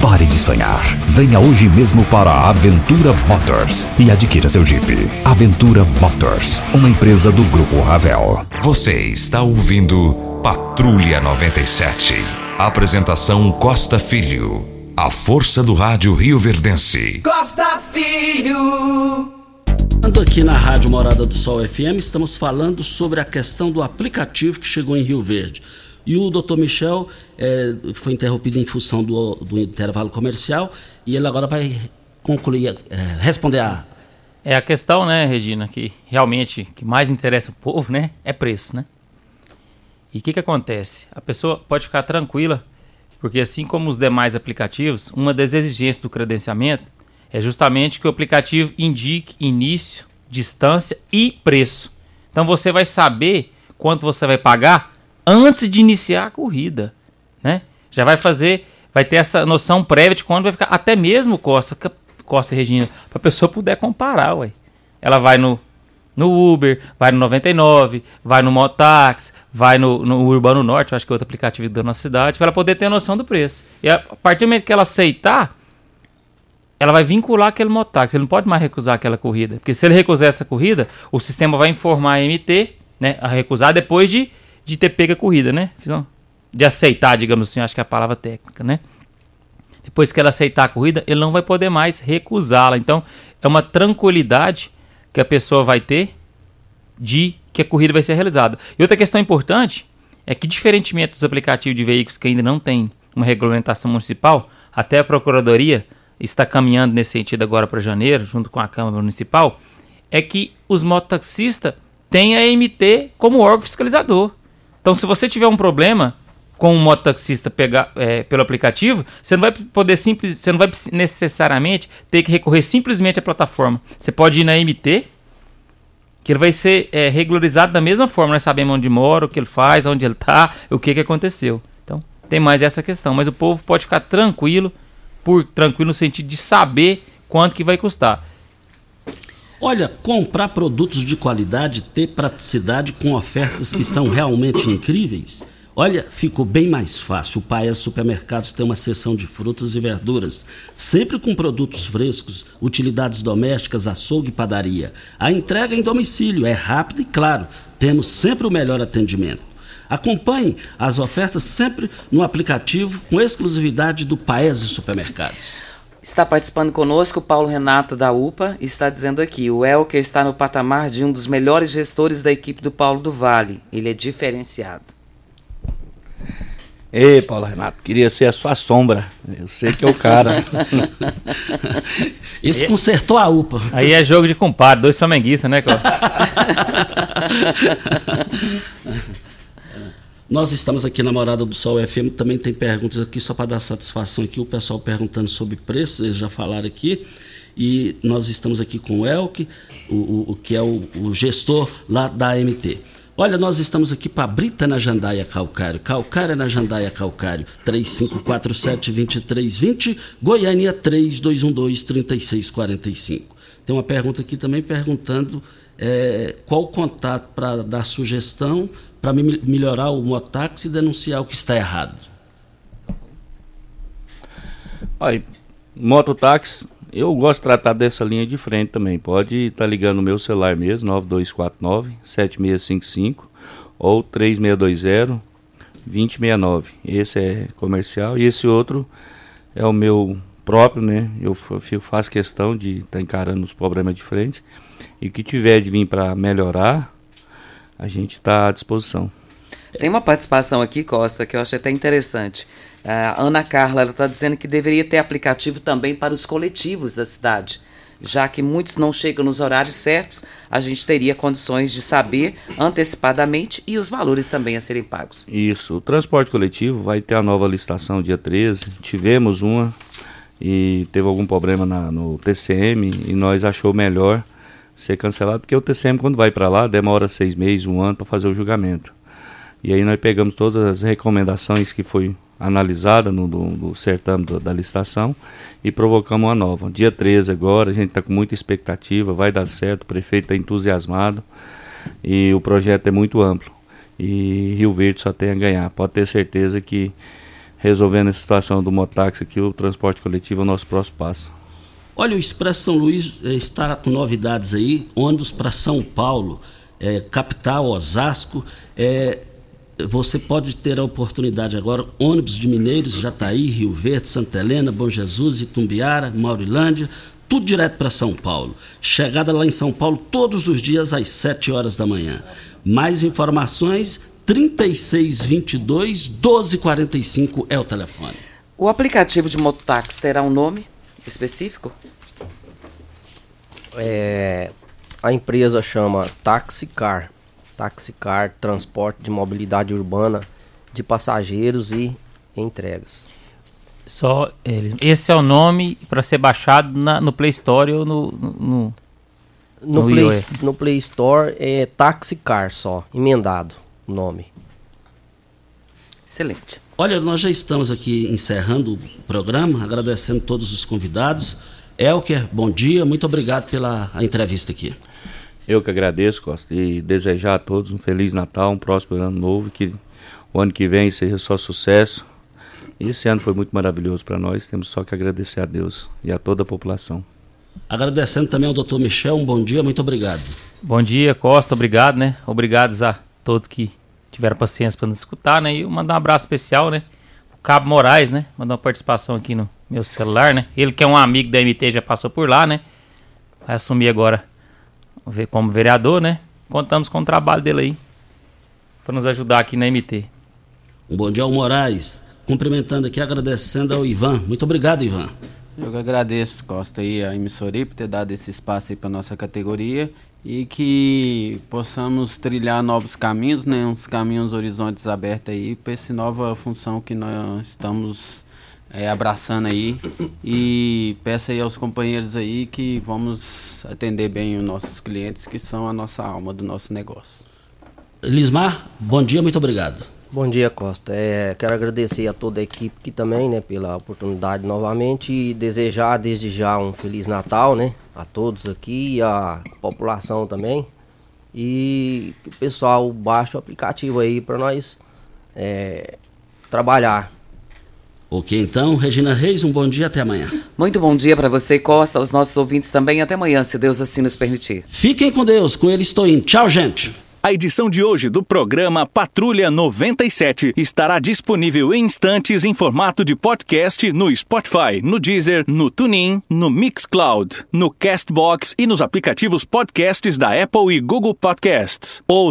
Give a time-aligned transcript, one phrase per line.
[0.00, 0.82] Pare de sonhar.
[1.06, 5.08] Venha hoje mesmo para a Aventura Motors e adquira seu Jeep.
[5.24, 8.46] Aventura Motors, uma empresa do Grupo Ravel.
[8.62, 12.14] Você está ouvindo Patrulha 97.
[12.58, 14.66] Apresentação Costa Filho.
[14.96, 17.20] A força do rádio Rio Verdense.
[17.24, 19.32] Costa Filho.
[20.00, 24.60] Falando aqui na Rádio Morada do Sol FM, estamos falando sobre a questão do aplicativo
[24.60, 25.60] que chegou em Rio Verde.
[26.06, 30.72] E o doutor Michel é, foi interrompido em função do, do, intervalo comercial
[31.04, 31.76] e ele agora vai
[32.22, 33.84] concluir, é, responder a.
[34.44, 38.76] É a questão, né, Regina, que realmente que mais interessa o povo, né, é preço,
[38.76, 38.84] né?
[40.14, 41.06] E o que, que acontece?
[41.10, 42.64] A pessoa pode ficar tranquila,
[43.20, 46.84] porque assim como os demais aplicativos, uma das exigências do credenciamento
[47.32, 51.92] é justamente que o aplicativo indique início, distância e preço.
[52.30, 54.95] Então você vai saber quanto você vai pagar
[55.26, 56.94] antes de iniciar a corrida,
[57.42, 57.62] né?
[57.90, 61.76] Já vai fazer, vai ter essa noção prévia de quando vai ficar, até mesmo Costa,
[62.24, 64.52] Costa e Regina, para a pessoa poder comparar, ué.
[65.00, 65.58] Ela vai no
[66.16, 71.12] no Uber, vai no 99, vai no Motax, vai no, no Urbano Norte, acho que
[71.12, 73.62] é outro aplicativo da nossa cidade, para ela poder ter noção do preço.
[73.82, 75.54] E a partir do momento que ela aceitar,
[76.80, 78.16] ela vai vincular aquele mototáxi.
[78.16, 79.56] Ele não pode mais recusar aquela corrida.
[79.56, 83.16] Porque se ele recusar essa corrida, o sistema vai informar a MT, né?
[83.20, 84.30] A recusar depois de,
[84.66, 85.70] de ter pego a corrida, né?
[86.52, 88.80] De aceitar, digamos assim, acho que é a palavra técnica, né?
[89.84, 92.76] Depois que ela aceitar a corrida, ele não vai poder mais recusá-la.
[92.76, 93.04] Então,
[93.40, 94.72] é uma tranquilidade
[95.12, 96.14] que a pessoa vai ter
[96.98, 98.58] de que a corrida vai ser realizada.
[98.76, 99.88] E outra questão importante
[100.26, 104.98] é que, diferentemente dos aplicativos de veículos que ainda não tem uma regulamentação municipal, até
[104.98, 105.86] a Procuradoria
[106.18, 109.60] está caminhando nesse sentido agora para janeiro, junto com a Câmara Municipal,
[110.10, 111.74] é que os mototaxistas
[112.10, 114.32] têm a MT como órgão fiscalizador.
[114.86, 116.14] Então, se você tiver um problema
[116.56, 120.70] com um mototaxista pegar é, pelo aplicativo, você não vai poder simples, você não vai
[120.92, 123.80] necessariamente ter que recorrer simplesmente à plataforma.
[123.98, 125.06] Você pode ir na MT,
[126.22, 128.34] que ele vai ser é, regularizado da mesma forma.
[128.34, 131.60] Nós sabemos onde mora, o que ele faz, onde ele está, o que, que aconteceu.
[131.84, 133.12] Então, tem mais essa questão.
[133.12, 134.70] Mas o povo pode ficar tranquilo
[135.24, 138.24] por tranquilo no sentido de saber quanto que vai custar.
[139.60, 145.46] Olha, comprar produtos de qualidade, ter praticidade com ofertas que são realmente incríveis.
[145.74, 147.38] Olha, ficou bem mais fácil.
[147.38, 153.22] O Paes Supermercados tem uma seção de frutas e verduras, sempre com produtos frescos, utilidades
[153.22, 154.92] domésticas, açougue e padaria.
[155.18, 157.46] A entrega em domicílio é rápida e, claro,
[157.78, 159.42] temos sempre o melhor atendimento.
[159.88, 165.65] Acompanhe as ofertas sempre no aplicativo com exclusividade do Paese Supermercados.
[166.06, 170.22] Está participando conosco o Paulo Renato da UPA e está dizendo aqui: o Elker está
[170.22, 173.60] no patamar de um dos melhores gestores da equipe do Paulo do Vale.
[173.72, 174.84] Ele é diferenciado.
[176.92, 179.08] Ei, Paulo Renato, queria ser a sua sombra.
[179.36, 180.44] Eu sei que é o cara.
[182.40, 183.60] Esse consertou a UPA.
[183.72, 185.86] Aí é jogo de compadre, dois flamenguistas, né, Cláudio?
[190.28, 193.60] Nós estamos aqui na Morada do Sol FM, também tem perguntas aqui, só para dar
[193.60, 197.06] satisfação aqui, o pessoal perguntando sobre preços, eles já falaram aqui.
[197.56, 199.46] E nós estamos aqui com o Elke,
[199.88, 202.76] o, o, o que é o, o, gestor lá da MT.
[203.16, 210.72] Olha, nós estamos aqui para Brita na Jandaia Calcário, Calcária na Jandaia Calcário, 3547-2320, Goiânia
[210.72, 213.22] 3212-3645.
[213.64, 215.40] Tem uma pergunta aqui também perguntando
[215.78, 218.68] é, qual o contato para dar sugestão
[219.06, 221.96] para melhorar o mototáxi e denunciar o que está errado?
[224.98, 225.22] Aí,
[225.76, 228.98] mototáxi, eu gosto de tratar dessa linha de frente também.
[228.98, 230.90] Pode estar tá ligando no meu celular mesmo,
[232.04, 233.18] 9249-7655
[233.78, 235.22] ou 3620
[235.86, 236.72] 2069.
[236.84, 238.84] Esse é comercial e esse outro
[239.54, 241.08] é o meu próprio, né?
[241.20, 241.32] Eu
[241.80, 244.42] faço questão de estar tá encarando os problemas de frente
[245.00, 246.92] e que tiver de vir para melhorar,
[247.78, 249.10] a gente está à disposição.
[249.78, 252.46] Tem uma participação aqui, Costa, que eu achei até interessante.
[252.84, 257.60] A Ana Carla está dizendo que deveria ter aplicativo também para os coletivos da cidade.
[258.00, 263.62] Já que muitos não chegam nos horários certos, a gente teria condições de saber antecipadamente
[263.66, 265.26] e os valores também a serem pagos.
[265.28, 265.76] Isso.
[265.76, 268.66] O transporte coletivo vai ter a nova licitação dia 13.
[268.82, 269.74] Tivemos uma
[270.40, 274.22] e teve algum problema na, no TCM e nós achou melhor
[274.76, 278.06] ser cancelado, porque o TCM, quando vai para lá, demora seis meses, um ano para
[278.06, 278.92] fazer o julgamento.
[279.64, 284.38] E aí nós pegamos todas as recomendações que foi analisada no, no, no certame da,
[284.38, 285.16] da, licitação
[285.64, 286.70] e provocamos uma nova.
[286.70, 290.36] Dia 13 agora, a gente está com muita expectativa, vai dar certo, o prefeito está
[290.36, 291.24] entusiasmado
[292.04, 293.50] e o projeto é muito amplo.
[293.98, 295.70] E Rio Verde só tem a ganhar.
[295.70, 296.92] Pode ter certeza que
[297.56, 301.32] resolvendo a situação do motáxi aqui, o transporte coletivo é o nosso próximo passo.
[301.98, 306.42] Olha, o Expresso São Luís eh, está com novidades aí, ônibus para São Paulo,
[306.78, 308.44] é, capital, Osasco.
[308.76, 309.22] É,
[309.88, 314.90] você pode ter a oportunidade agora, ônibus de Mineiros, Jataí, Rio Verde, Santa Helena, Bom
[314.90, 316.90] Jesus, Itumbiara, Maurilândia,
[317.26, 318.54] tudo direto para São Paulo.
[318.78, 322.22] Chegada lá em São Paulo todos os dias às 7 horas da manhã.
[322.62, 328.16] Mais informações, 3622 1245 é o telefone.
[328.58, 330.66] O aplicativo de mototáxi terá um nome?
[331.06, 331.72] Específico?
[333.76, 334.50] É,
[335.02, 337.10] a empresa chama Taxicar.
[337.56, 340.20] Taxicar, transporte de mobilidade urbana
[340.72, 341.96] de passageiros e
[342.36, 343.00] entregas.
[343.86, 344.74] Só eles.
[344.82, 348.74] Esse é o nome para ser baixado na, no Play Store ou no no, no,
[349.62, 353.54] no, no Play, no Play Store é Taxicar só, emendado
[353.86, 354.26] o nome.
[356.04, 356.60] Excelente.
[356.78, 361.38] Olha, nós já estamos aqui encerrando o programa, agradecendo todos os convidados.
[361.78, 364.74] Elker, bom dia, muito obrigado pela entrevista aqui.
[365.48, 369.48] Eu que agradeço, Costa, e desejar a todos um Feliz Natal, um próspero ano novo,
[369.48, 369.72] que
[370.34, 372.04] o ano que vem seja só sucesso.
[372.78, 376.12] E esse ano foi muito maravilhoso para nós, temos só que agradecer a Deus e
[376.12, 377.02] a toda a população.
[377.66, 380.22] Agradecendo também ao doutor Michel, um bom dia, muito obrigado.
[380.60, 382.18] Bom dia, Costa, obrigado, né?
[382.26, 383.72] Obrigados a todos que
[384.10, 385.54] tiveram paciência para nos escutar, né?
[385.54, 386.82] E eu mandar um abraço especial, né?
[387.34, 388.26] O Cabo Moraes, né?
[388.36, 390.46] Mandar uma participação aqui no meu celular, né?
[390.56, 392.60] Ele que é um amigo da MT, já passou por lá, né?
[393.46, 394.24] Vai assumir agora
[395.30, 396.20] como vereador, né?
[396.48, 397.76] Contamos com o trabalho dele aí
[398.84, 400.04] para nos ajudar aqui na MT.
[400.88, 402.02] Um bom dia ao Moraes.
[402.26, 404.22] Cumprimentando aqui, agradecendo ao Ivan.
[404.26, 405.08] Muito obrigado, Ivan.
[405.58, 409.16] Eu que agradeço, Costa, aí, a emissora por ter dado esse espaço aí para nossa
[409.16, 409.90] categoria
[410.26, 416.34] e que possamos trilhar novos caminhos, né, uns caminhos horizontes abertos aí para essa nova
[416.34, 418.24] função que nós estamos
[418.68, 419.76] é, abraçando aí
[420.24, 425.68] e peço aí aos companheiros aí que vamos atender bem os nossos clientes que são
[425.68, 427.24] a nossa alma do nosso negócio.
[428.02, 429.95] Lismar, bom dia, muito obrigado.
[430.16, 430.94] Bom dia, Costa.
[430.94, 435.98] É, quero agradecer a toda a equipe aqui também, né, pela oportunidade novamente e desejar
[435.98, 440.66] desde já um feliz Natal, né, a todos aqui e a população também.
[441.34, 444.78] E que o pessoal baixe o aplicativo aí para nós
[445.34, 445.98] é,
[446.50, 447.12] trabalhar.
[448.08, 450.30] Ok, então, Regina Reis, um bom dia até amanhã.
[450.56, 453.02] Muito bom dia para você, Costa, aos nossos ouvintes também.
[453.02, 454.64] Até amanhã, se Deus assim nos permitir.
[454.66, 456.22] Fiquem com Deus, com ele estou indo.
[456.22, 457.04] Tchau, gente.
[457.26, 463.16] A edição de hoje do programa Patrulha 97 estará disponível em instantes em formato de
[463.16, 470.16] podcast no Spotify, no Deezer, no TuneIn, no Mixcloud, no Castbox e nos aplicativos podcasts
[470.16, 472.00] da Apple e Google Podcasts.
[472.06, 472.24] Ou